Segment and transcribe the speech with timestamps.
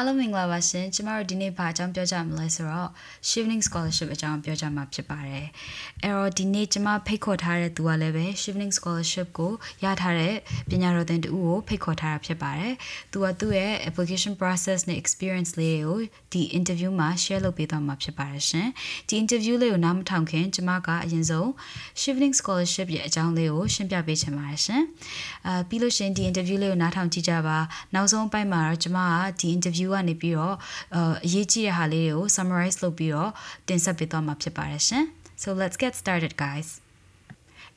[0.00, 2.90] အားလုံးမင်္ဂလာပါရှင်ကျမတို့ဒီနေ့ဘာအကြောင်းပြောကြမလဲဆိုတော့
[3.28, 5.46] Shifting Scholarship အကြောင်းပြောကြမှာဖြစ်ပါတယ်
[6.02, 9.52] အဲ့တော့ဒီနေ့ကျမဖိတ်ခေါ်ထားတဲ့သူကလည်းပဲ Shifting Scholarship ကို
[9.84, 10.34] ရထားတဲ့
[10.70, 12.74] ပညာတော်သင်တူကိုဖိတ်ခေါ်ထားတာဖြစ်ပါတယ်
[13.12, 15.98] သူကသူ့ရဲ့ application process နဲ့ experience လေးကို
[16.32, 18.68] ဒီ interview မှာ share လုပ်ပေးသွားမှာဖြစ်ပါတယ်ရှင်
[19.08, 21.48] ဒီ interview လေးကိုနားမထောင်ခင်ကျမကအရင်ဆုံး
[22.00, 24.82] Shifting Scholarship ရဲ့အကြောင်းလေးကိုရှင်းပြပေးချင်ပါတယ်ရှင်
[25.46, 27.58] အာပြီးလို့ရှင်ဒီ interview လေးကိုနားထောင်ကြည့်ကြပါ
[27.94, 30.56] နောက်ဆုံးအပိုင်းမှာတော့ကျမကဒီ interview ကနေပြီးတော့
[31.24, 33.30] အရေးကြီးတဲ့ဟာလေးတွေကို summarize လုပ်ပြီးတော့
[33.68, 35.04] တင်ဆက်ပေးသွားမှာဖြစ်ပါတယ်ရှင်
[35.42, 36.68] So let's get started guys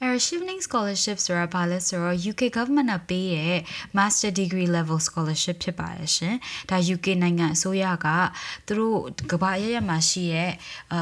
[0.03, 3.59] Air Shifting Scholarship ဆိုတာဘာလဲဆိုတော့ UK government ကပေးရဲ့
[3.97, 6.35] Master Degree Level Scholarship ဖြစ်ပါတယ်ရှင်။
[6.69, 8.07] ဒါ UK နိုင်ငံအစိုးရက
[8.67, 8.97] သူတို့
[9.31, 10.51] ကမ္ဘာအရရမှာရှိရဲ့
[10.93, 10.95] အ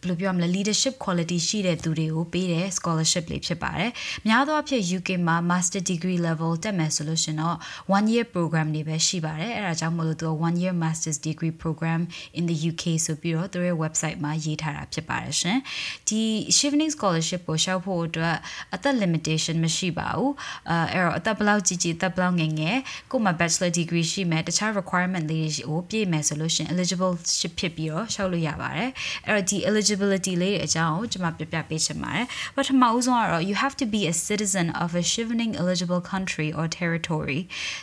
[0.00, 3.90] ဘယ်လိုပြောမလဲ leadership quality ရှိတဲ့သူတွေကိုပေးတဲ့ scholarship လေးဖြစ်ပါတယ်။
[4.26, 7.56] များသောအားဖြင့် UK မှာ master degree level တက်မယ်ဆိုလို့ရှင်တော့
[7.96, 12.00] one year program တွေပဲရှိပါတယ်။အဲဒါကြောင့်မလို့သူက one year master's degree program
[12.38, 15.58] in the UK ဆိုပြီးတော့သူရဲ့ website မှာရေးထားတာဖြစ်ပါတယ်ရှင်။
[16.08, 16.22] ဒီ
[16.56, 18.36] shifting scholarship ကိုရှောက်ဖို့အတွက်
[18.74, 20.30] အသက် limitation မရှိပါဘူး။
[20.70, 22.76] အဲအဲ့တော့အသက်ဘယ်လောက်ကြီးကြီးအသက်ဘယ်လောက်ငယ်ငယ်
[23.10, 28.90] ကိုမှ bachelor degree ရှိမယ်တခြား requirement လေးကိုပြည့်မယ်ဆိုလို့ရှင် eligible ဖြစ်ပြီးတော့ရှောက်လို့ရပါတယ်။
[29.26, 36.64] အဲ့တော့ဒီ eligible eligibility လေးအကြောင်းကိုကျွန်မပြပြပေးချင်ပါတယ်ပထမဦးဆုံးကတော့ you have to be a citizen of a shifting eligible country or
[36.80, 37.40] territory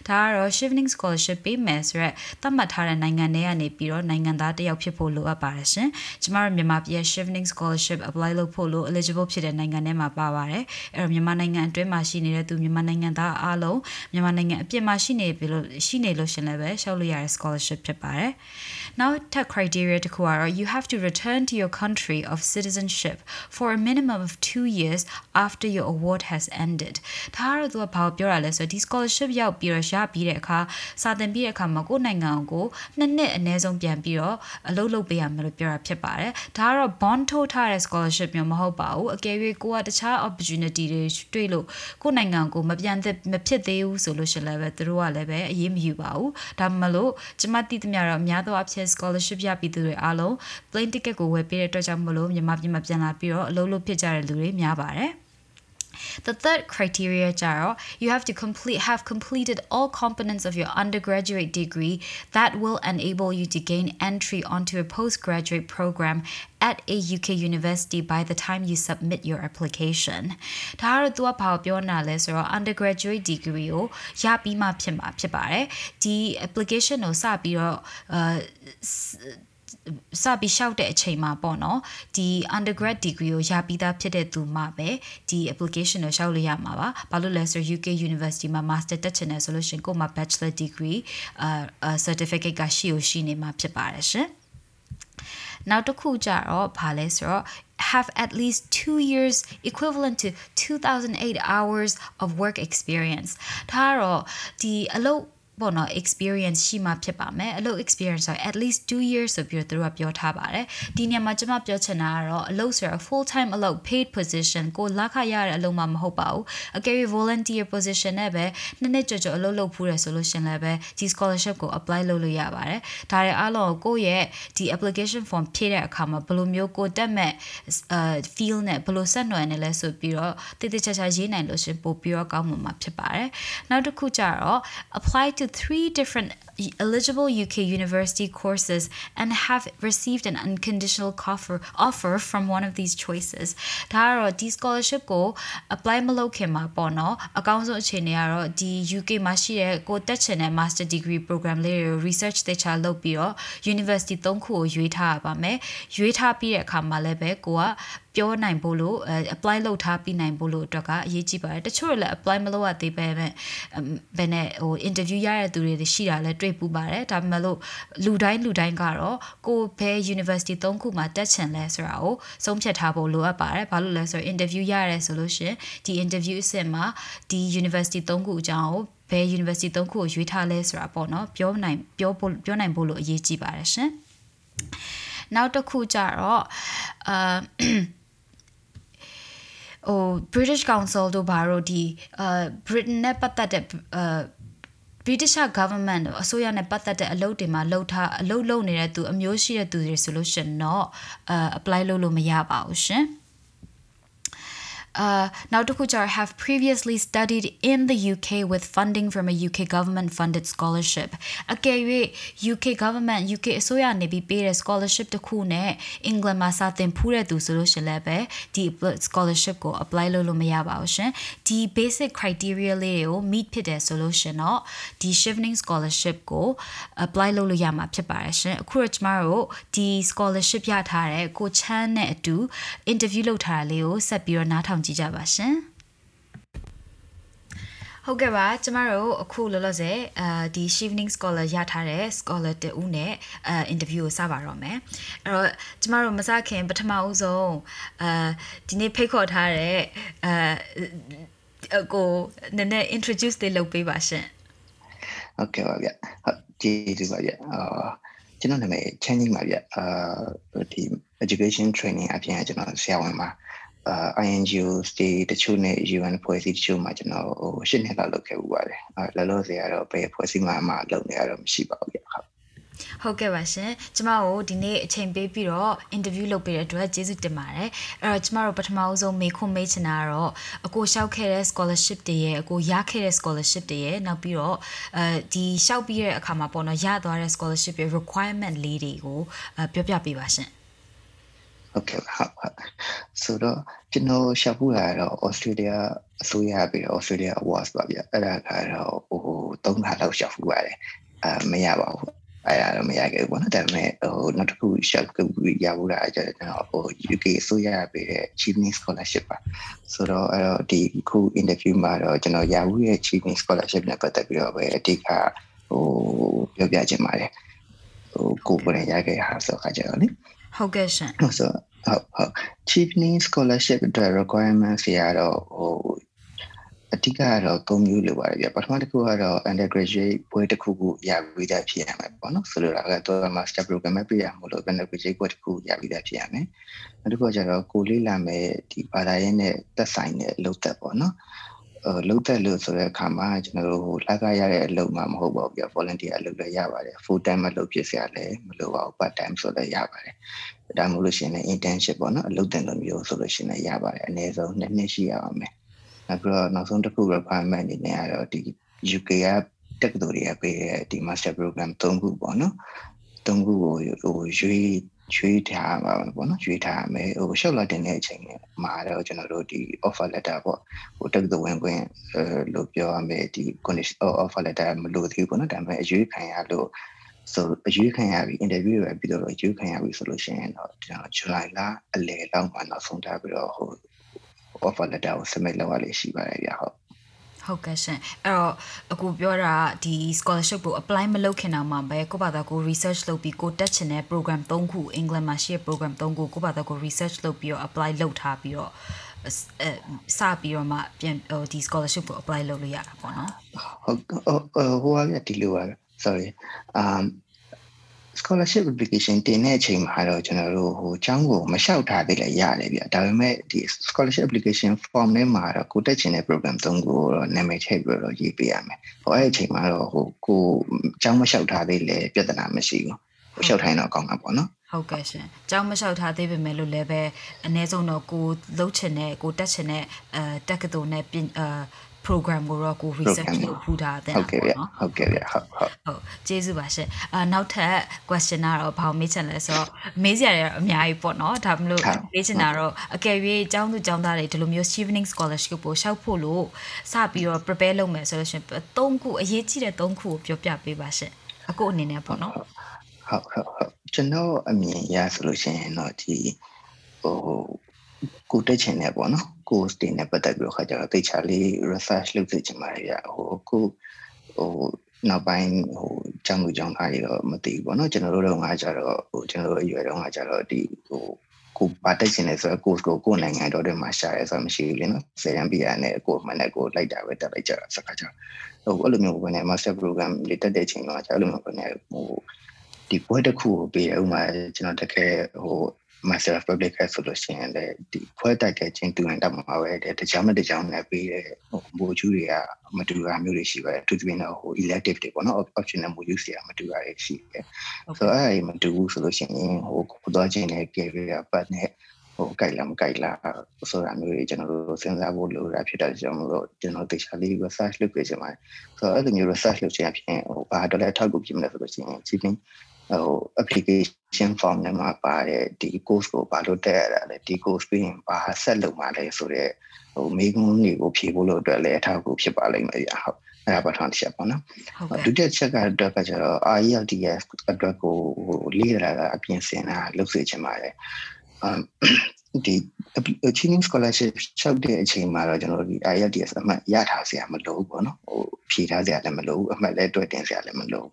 [0.07, 5.89] ဒါကတော့ shifting scholarship ပေးမယ်ဆိုရက်သတ်မှတ်ထားတဲ့နိုင်ငံတွေကနေပြီးတော့နိုင်ငံသားတစ်ယောက်ဖြစ်ဖို့လိုအပ်ပါတယ်ရှင်
[6.23, 10.63] ကျမတို့မြန်မာပြည် shifting scholarship apply လုပ်ဖို့လို့ eligible ဖြစ်တဲ့နိုင်ငံတွေမှာပါပါတယ်
[10.95, 13.79] အဲ့တော့မြန်မာနိုင်ငံအတွင်းမှာရှိနေတဲ့သူမြန်မာနိုင်ငံသားအားလုံး
[14.13, 18.31] မြန်မာနိုင်ငံအပြင်မှာရှိနေပြီလို့ရှိနေလို့ရှင်လည်းပဲရှောက်လို့ရတဲ့ scholarship ဖြစ်ပါတယ်
[18.99, 23.17] နောက်ထပ် criteria တစ်ခုကတော့ you have to return to your country country of citizenship
[23.49, 26.95] for a minimum of 2 years after your award has ended
[27.37, 30.59] ဒါကတော့သူကဘာပြောတာလဲဆိုတော့ဒီ scholarship ရောက်ပြီးတော့ရပြီးတဲ့အခါ
[31.01, 32.65] စာသင်ပြီးတဲ့အခါမှာကိုယ်နိုင်ငံကို
[32.97, 34.37] နှစ်နှစ်အနည်းဆုံးပြန်ပြီးတော့
[34.69, 41.65] အလုပ်လုပ်ပေးရမယ်လို့ပြောတာဖြစ်ပါတယ်ဒါကတော့ bond ထိုးထားတဲ့ scholarship မျိုးမဟုတ်ပါဘူးအကယ်၍ကိုကတခြား opportunity တွေတွေ့လို့
[42.01, 50.33] ကိုယ်နိုင်ငံကိုမပြန်သက်မဖြစ်သေးဘူးဆိုလို့ရှိရင်လည်းသူတို့ကလည်းပဲအရေးမယူပါဘူးဒါမှမလို့ကျမသိသမျှတော့အများသောအဖြစ် scholarship ရပြီးသူတွေအားလုံး
[50.71, 55.11] plane ticket ကိုဝယ်ပေးတဲ့အတွက်ကြောင့်မလို့မြန်မာပြည်မှာပြန်လာပြီးတော့အလုပ်လုပ်ဖြစ်ကြတဲ့လူတွေများပါတယ်
[56.26, 61.50] The third criteria ကြတော့ you have to complete have completed all components of your undergraduate
[61.62, 61.96] degree
[62.36, 66.18] that will enable you to gain entry onto a postgraduate program
[66.68, 70.22] at a UK university by the time you submit your application
[70.82, 73.84] ဒါကတော့သူကဘာပြောနာလဲဆိုတော့ undergraduate degree ကို
[74.22, 75.66] ရပြီးမှဖြစ်မှာဖြစ်ပါတယ်
[76.02, 77.78] ဒီ application ကိုစပြီးတော့
[78.14, 78.36] အာ
[80.23, 81.79] စပြီးလျှောက်တဲ့အချိန်မှာပေါ့နော်
[82.17, 84.89] ဒီ undergrad degree ကိုရပြီးသားဖြစ်တဲ့သူမှပဲ
[85.29, 90.99] ဒီ application ကိုလျှောက်လို့ရမှာပါဘာလို့လဲဆို UK University မှာ master တက်ချင်တယ်ဆိုလို့ရှင်ကိုမှ bachelor degree
[91.41, 94.27] အာ certificate ကရှိ ਉਹ ရှိနေမှာဖြစ်ပါတယ်ရှင်
[95.69, 97.43] နောက်တစ်ခုကြတော့ဘာလဲဆိုတော့
[97.91, 101.91] have at least 2 years equivalent to 2008 hours
[102.23, 103.31] of work experience
[103.71, 104.21] ဒါကတော့
[104.61, 105.21] ဒီအလုပ်
[105.61, 110.65] ပေါ့နော် experience ရှိမှဖြစ်ပါမယ်အလုပ် experience ဆို at least 2 years ဆိုပြီးတော့သူတို့ကပြောထားပါတယ်
[110.97, 116.43] ဒီနေရာမှာကျွန်မပြောချင်တာကတော့အလုပ်ဆိုတော့ full time အလုပ် paid position ကိုလခရတဲ့အလုပ်မှမဟုတ်ပါဘူး
[116.77, 118.45] အကယ်၍ volunteer position နဲ့ပဲ
[118.81, 122.81] နှစ်နှစ်ကြော်ကြော်အလုပ်လုပ်ဖူးတယ်ဆိုလို့ရှင်လည်းပဲဒီ scholarship ကို apply လုပ်လို့ရပါတယ်
[123.11, 124.23] ဒါတွေအားလုံးကိုယ့်ရဲ့
[124.57, 127.31] ဒီ application form ဖြည့်တဲ့အခါမှာဘယ်လိုမျိုးကိုတက်မဲ့
[128.35, 133.29] feel နဲ့ဘယ်လိုဆက်နွယ်နေလဲဆိုပြီးတော့တည်တည်ချာချာရေးနိုင်လို့ရှင်ပို့ပြီးတော့ကောင်းမှာဖြစ်ပါတယ်
[133.69, 134.59] နောက်တစ်ခုကြတော့
[134.99, 136.33] apply to three different
[136.83, 138.83] eligible UK university courses
[139.15, 141.57] and have received an unconditional offer
[141.87, 143.47] offer from one of these choices
[143.93, 145.27] ဒါကတော့ဒီ scholarship ကို
[145.75, 153.33] apply မလုပ်ခင်မှာပေါ့နော်အကောင်းဆုံးအခြေအနေကတော့ဒီ UK မှာရှိတဲ့ကိုတက်ချင်တဲ့ master degree program လေးတွေကို research တေချာလုပ်ပြီးတော့
[153.73, 155.57] university ၃ခုကိုရွေးထားရပါမယ်
[155.97, 157.63] ရွေးထားပြီးတဲ့အခါမှာလည်းပဲကိုက
[158.15, 158.97] ပြောနိုင်ဖို့လို့
[159.35, 163.27] apply လုပ်ထားပြီးနိုင်ဖို့လို့အတွက်ကအရေးကြီးပါတယ်တချို့လည်း apply မလုပ်ရသေးပဲပဲ
[164.17, 167.57] ဘယ်နဲ့ဟို interview ရတဲ့သူတွေရှိတာလည်းတွေ့ပူပါတယ်ဒါပေမဲ့လို့
[168.05, 169.17] လူတိုင်းလူတိုင်းကတော့
[169.47, 172.15] ကိုဘယ် university ၃ခုမှာတက်ချင်လဲဆိုတာကို
[172.45, 175.53] ဆုံးဖြတ်ထားဖို့လိုအပ်ပါတယ်ဘာလို့လဲဆိုတော့ interview ရတယ်ဆိုလို့ရှင်
[175.85, 176.85] ဒီ interview အဆင့်မှာ
[177.31, 183.89] ဒီ university ၃ခုအကြောင်းကိုဘယ် university ၃ခုကိုရွေးထားလဲဆိုတာပေါ့နော်ပြောနိုင်ပြောဖို့ပြောနိုင်ဖို့လို့အရေးကြီးပါတယ်ရှင်
[185.35, 186.43] နောက်တစ်ခုကြတော့
[187.09, 187.37] အာ
[189.87, 190.03] ဟို
[190.33, 191.83] British Council တို့ဘာလို့ဒီ
[192.19, 193.63] အာ Britain နဲ့ပတ်သက်တဲ့
[193.95, 194.19] အာ
[195.07, 200.85] British government အစိုးရနဲ့ပတ်သက်တဲ့အလုပ်တွေမှာလှုပ်ထားအလုပ်လုပ်နေတဲ့သူအမျိုးရှိတဲ့သူတွေဆိုလို့ရှင်တော့
[201.29, 203.05] အာ apply လုပ်လို့မရပါဘူးရှင်။
[205.02, 210.44] uh နောက်တစ်ခုကျတော့ have previously studied in the UK with funding from a UK government funded
[210.52, 211.10] scholarship
[211.54, 211.78] အကယ်၍
[212.52, 215.70] UK government UK အစိုးရနေပြီးပေးတဲ့ scholarship တစ်ခုနဲ့
[216.06, 218.18] အင်္ဂလန်မှာစာသင်ဖူးတဲ့သူဆိုလို့ရှင်လည်းပဲ
[218.54, 218.64] ဒီ
[219.06, 221.10] scholarship ကို apply လုပ်လို့မရပါဘူးရှင်
[221.46, 224.60] ဒီ basic criteria လေးတွေကို meet ဖြစ်တယ်ဆိုလို့ရှင်တော့
[225.00, 226.48] ဒီ shifting scholarship ကို
[227.04, 229.44] apply လုပ်လို့ရမှာဖြစ်ပါတယ်ရှင်အခုတော့ကျမတို့
[229.76, 232.36] ဒီ scholarship ရထားတဲ့ကိုချမ်းနဲ့အတူ
[232.92, 235.55] interview လုပ်ထားတာလေးကိုဆက်ပြီးတော့နားထောင် ကြည့်ကြပါရှင်
[238.05, 243.13] ဟုတ်ကဲ့ပါကျမတို့အခုလောလောဆယ်အာဒီ Shifting Scholar ရထားတဲ့ Scholar တူဦးနဲ့
[243.47, 244.77] အာ interview ကိုစပါတော့မယ်
[245.23, 245.47] အဲ့တော့
[245.81, 247.55] ကျမတို့မစခင်ပထမဦးဆုံး
[248.01, 248.29] အာ
[248.67, 249.79] ဒီနေ့ဖိတ်ခေါ်ထားတဲ့
[250.25, 252.09] အာကို
[252.57, 254.25] နည်းနည်း introduce လေးလုပ်ပေးပါရှင်
[255.37, 255.89] ဟုတ်ကဲ့ပါဗျ
[256.23, 257.87] ဟုတ်ကျေးဇူးပါဗျအာ
[258.39, 260.81] ကျွန်တော်နာမည်ချမ်းကြီးပါဗျအာဒီ
[261.25, 263.29] education training အပြင်ကျွန်တော်ဆရာဝန်ပါ
[263.87, 272.27] အာ INGO state တချို့နဲ့ UN ဖွဲ့စည်းတချို့မှာကျွန်တော်ဟိုရှစ်နှစ်လောက်လုပ်ခဲ့ဥပါတယ်အဲလောလောဆယ်ကတော့ဘယ်ဖွဲ့စည်းမှာမှလုပ်နေရတော့မရှိပါဘူးဗျဟုတ်
[273.01, 277.69] ဟုတ်ကဲ့ပါရှင်ကျမတို့ဒီနေ့အချိန်ပေးပြီးတော့ interview လုပ်ပေးတဲ့အတွက်ကျေးဇူးတင်ပါတယ်
[278.03, 280.31] အဲ့တော့ကျမတို့ပထမအဆုံးမေခွန်းမေးချင်တာကတော့
[280.65, 284.57] အကိုရှောက်ခဲ့တဲ့ scholarship တွေရဲ့အကိုရခဲ့တဲ့ scholarship တွေရဲ့နောက်ပြီးတော့
[284.97, 285.03] အဲ
[285.33, 289.19] ဒီရှောက်ပြီးတဲ့အခါမှာပေါ့နော်ရသွားတဲ့ scholarship ရဲ့ requirement လေးတွေကို
[289.73, 290.49] ပြောပြပေးပါရှင်
[291.77, 292.55] ဟုတ်ကဲ့ဟုတ်ဟုတ်
[293.23, 293.59] ဆိုတော့
[293.93, 295.75] ကျွန်တော်ရှာဖို့ရတော့ Australia
[296.23, 299.21] အစိုးရပြီးတော့ Australia Awards ပါဗျအဲ့ဒါကတော့ဟို
[299.63, 300.77] ၃ခါလောက်ရှာဖို့ရတယ်
[301.23, 302.11] အာမရပါဘူး
[302.47, 305.23] အဲ့ဒါတော့မရခဲ့ဘူးပေါ့နော်ဒါပေမဲ့ဟိုနောက်တစ်ခုရှောက်ကူ
[305.63, 306.83] ရဖို့လာကြကျွန်တော်ဟို
[307.13, 309.37] UK အစိုးရပေးတဲ့ Achievement Scholarship ပါ
[309.93, 314.99] ဆိုတော့အဲ့တော့ဒီခု interview မှာတော့ကျွန်တော်ရဖို့ရဲ့ Achievement Scholarship နဲ့ပတ်သက်ပြီးတော့ပဲအဓိက
[315.69, 315.83] ဟို
[316.55, 317.31] ပြောပြချင်ပါတယ်
[318.13, 320.07] ဟိုကိုယ်ပေါ်ရခဲ့ဟာဆိုခါကြတော့လေ
[320.57, 321.49] ဟုတ်ကဲ့ရှင်ဟုတ်ဆို
[321.85, 322.31] ဟုတ်ဟုတ်
[322.65, 325.73] Achievement Scholarship အတွက် requirements တွေကတော့ဟို
[326.93, 336.45] အဓိကကတော့၃မျိုးလိုပါတယ်ဗျပထမတစ်ခုကတော့ undergraduate ဘွဲတစ်ခုခုရပြီးသားဖြစ်ရမယ်ပေါ့နော်ဆိုလိုတာကတော့ master program ပဲပြရမှာလို့ undergraduate ဘွဲတစ်ခုရပြီးသားဖြစ်ရမယ်
[337.01, 341.56] နောက်တစ်ခုကျတော့ကိုလေးလာမယ်ဒီဘာသာရေးနဲ့သက်ဆိုင်တဲ့လုပ်သက်ပေါ့နော်အဲ
[342.09, 350.15] လုပ်သက်လို့ဆိုတဲ့အခါမှာကျွန်တော်တို့ဟိုလက်ကရတဲ့အလုပ်မှမဟုတ်ပါဘူးပြ volunteer အလုပ်လည်းရပါတယ် full time အလုပ်ဖြစ်စရာလည်းမလိုပါဘူး part time ဆိုလည်းရပါတယ်
[350.77, 355.53] ဒါမှမဟုတ်လို့ရှိရင်လည်း internship ပေါ့နော်အလုပ်တင်လိုမျိုးဆိုလို့ရှိရင်လည်းရပါတယ်အနည်းဆုံး2နှစ်ရှိရအောင်မယ်
[356.07, 358.41] နောက်ပြီးတော့နောက်ဆုံးတစ်ခု requirement အနေနဲ့ကတော့ဒီ
[358.97, 359.27] UK က
[359.81, 362.53] တက္ကသိုလ်တွေကပေးတဲ့ဒီ master program ၃ခုပေါ့နော်
[363.25, 364.71] ၃ခုကိုဟိုရွေး
[365.15, 368.21] ရွေးထားပါပေါ့နော်ရွေးထားမယ်ဟိုရှောက်လာတင်တဲ့အချိန်
[368.63, 370.59] မှာတော့ကျွန်တော်တို့ဒီ offer letter ပေါ့
[370.97, 371.83] ဟိုတက္ကသိုလ်ဝင်ခွင့်
[372.53, 376.67] လို့ပြောရမယ်ဒီ condition offer letter မလို့သေးဘူးပေါ့နော်ဒါပေမဲ့အရွေးခံရလို့
[377.33, 381.59] ဆိုအရွေးခံရပြီ interview ရပြီးတော့အရွေးခံရပြီဆိုလို့ရှိရင်တော့ကျွန်တော် July လ
[381.95, 383.69] အလယ်လောက်မှနောက်ဆုံးထားပြီးတော့ဟို
[384.67, 386.75] offer letter ကို submit လုပ်ရလေးရှိပါတယ်ဗျဟုတ်
[387.47, 388.53] ဟုတ်ကဲ့ရှင်အဲ့တော့
[388.93, 398.71] အခုပြောတာဒီ scholarship ကို apply မလုပ်ခင်တော့မှပဲကိုဘာသာကို research လုပ်ပြီးကိုတက်ချင်တဲ့ program 3ခုအင်္ဂလန်မှာရှိတဲ့ program 3ခုကိုဘာသာကို research လုပ်ပြီးတော့ apply လုပ်ထားပြီးတော့
[399.25, 399.69] အဲ
[400.17, 403.31] စပြီးတော့မှပြန်ဟိုဒီ scholarship ကို apply လုပ်လို့ရတာပေါ့နော်
[403.85, 405.63] ဟုတ်ဟိုဟာဒီလိုပါ
[406.05, 406.27] sorry
[406.81, 407.03] um
[408.19, 420.43] scholarship application တင်တဲ့အချိန်မှာတော့ကျွန်တော်တို့ဟိုကျောင်းကိုမလျှောက်ထားသေးလည်းရတယ်ဗျဒါပေမဲ့ဒီ scholarship application form ထဲမှာတော့ကိုတက်ချင်တဲ့ program သုံးခုကိုတော့နာမည်ထည့်ပြီးတော့ရေးပေးရမယ်ဟိုအဲ့အချိန်မှာတော့ဟိုကို
[421.01, 422.97] ကျောင်းမလျှောက်ထားသေးလည်းပြဿနာမရှိဘူး
[423.35, 427.01] ဟိုလျှောက်ထိုင်တော့ကောင်းတာပေါ့နော်ဟုတ်ကဲ့ရှင်။ကျောင်းမလျှောက်ထားသေးပေမဲ့လို့လည်းပဲ
[427.45, 428.25] အ ਨੇ ဆုံးတော့ကို
[428.57, 429.83] လှုပ်ချင်တဲ့ကိုတက်ချင်တဲ့
[430.15, 431.61] အဲတက်ကတူနဲ့ပြင်အာ
[432.07, 437.75] program ကိုတော့ကို research လုပ်ဖူးတာတဲ့ဟုတ်ကဲ့ဗျဟုတ်ကဲ့ဗျဟုတ်ဟုတ်ဟုတ်ကျေးဇူးပါရှင်အာနောက်ထပ်
[438.09, 439.67] question ကတော့ဘာမေးချင်လဲဆိုတော့
[440.03, 441.81] မေးစရာတွေအများကြီးပေါ့နော်ဒါမလို့
[442.13, 443.17] မေးချင်တာတော့အကယ်၍
[443.53, 446.45] ကျောင်းသူကျောင်းသားတွေဒီလိုမျိုး evening scholarship ကိုရှောက်ဖို့လို့
[446.91, 448.43] စပြီးတော့ prepare လုပ်မယ်ဆိုလို့ရှင်
[448.77, 451.11] ၃ခုအရေးကြီးတဲ့၃ခုကိုပြောပြပေးပါရှင်
[451.49, 452.49] အခုအနေနဲ့ပေါ့နော်ဟုတ်
[453.07, 456.15] ဟုတ်ဟုတ်ကျွန်တော်အမြင်ရဆိုလို့ရှိရင်တော့ဒီ
[457.01, 457.17] ဟို
[458.31, 463.57] ကိုတက်ချင်တယ်ပေါ့နော် course တွေနဲ့ပတ်သက်ပြီးတော့ခါကျတော့တိတ်ချာလေး research လုပ်သိချင်ပါတယ်ဗျဟိုခု
[464.37, 464.51] ဟို
[465.09, 465.91] နောက်ပိုင်းဟို
[466.25, 471.03] ကျောင်းလူကျောင်းသားတွေတော့မသိဘူးပေါ့နော်ကျွန်တော်တို့တော့ငါကြတော့ဟိုကျွန်တော်တို့အရွယ်တော့ငါကြတော့ဒီဟို
[471.57, 478.03] ကိုပါတက်ချင်တယ်ဆိုတော့ course ကိုကိုယ်နိုင်ငံတော်တွေမှာရှာရဲဆိုမှမရှိဘူးလေနော်ဆယ်ရန်ပြရနဲ့ကိုယ်မှနဲ့ကိုလိုက်တာပဲတက်လိုက်ကြတာစကားကြ
[478.65, 482.07] ဟိုအဲ့လိုမျိုးပဲနဲ့ master program လေးတက်တဲ့အချိန်မှာကျအဲ့လိုမျိုးပဲနဲ့ဟို
[482.89, 484.21] ဒီဘွဲတစ်ခုကိုပေးရဥမာ
[484.55, 485.59] ကျွန်တော်တကယ်ဟို
[486.09, 492.33] master of public health ဆိုလို့ရှိရင်လည်းဒီခွဲတိုက်တဲ့ချင်းတူရင်တက်မှာပဲတဲ့တခြားမတခြားနဲ့ပြီးတဲ့ဟိုမိုးကျူးတွေက
[492.77, 497.43] မတူတာမျိုးတွေရှိပါတယ်သူပြင်တော့ဟို elective တွေပေါ့နော် optional မိုးကျူးစီကမတူတာတွေရှိတယ်
[497.97, 503.17] ဆိုတော့အဲ့ဒီမတူဘူးဆိုလို့ရှိရင်ဟိုကိုသွားခြင်းနဲ့ career path နဲ့ဟဟိုကြိုက်လားမကြိုက်လား
[503.71, 508.37] ဆိုတာမျိုးတွေကျွန်တော်တို့စဉ်းစားဖို့လိုတာဖြစ်တဲ့ကြောင့်မို့လို့ကျွန်တော်တေချာလေး research လုပ်ကြခြင်းပါတယ်
[508.79, 512.35] ဆိုတော့အဲ့လိုမျိုး research လုပ်ခြင်းအပြင်ဟိုဘာတော့လဲထောက်ကူဖြစ်မလဲဆိုလို့ရှိရင် chipping
[512.91, 513.05] ဟို
[513.41, 519.51] application form နဲ့မှာပါတဲ့ဒီ course ကိုဘာလို့တက်ရတာလဲဒီ course ပြီးရင်ဘာဆက်လုပ်မှာလဲဆိုတော့
[519.93, 524.41] ဟိုမိကုန်းတွေကိုဖြေဖို့လို့အတွက်လည်းအထောက်အကူဖြစ်ပါလိမ့်မယ်ဗျာဟုတ်အဲ့ဒါပထမတစ်ချက်ပေါ့နော်
[525.05, 531.16] ဒုတိယချက်ကတော့ကကျတော့ IELTS အတွက်ကိုဟိုလေ့လာတာအပြင်ဆင်တာလုပ်စေချင်ပါတယ်အမ်
[532.45, 532.55] ဒီ
[533.29, 540.91] achieving scholarship ချုပ်တဲ့အချိန်မှာတော့ကျွန်တော်တို့ဒီ IELTS အမှတ်ရထားစရာမလိုဘူးပေါ့နော်ဟိုဖြေထားစရာလည်းမလိုဘူးအမှတ်လည်းတွေ့တင်စရာလည်းမလိုဘူး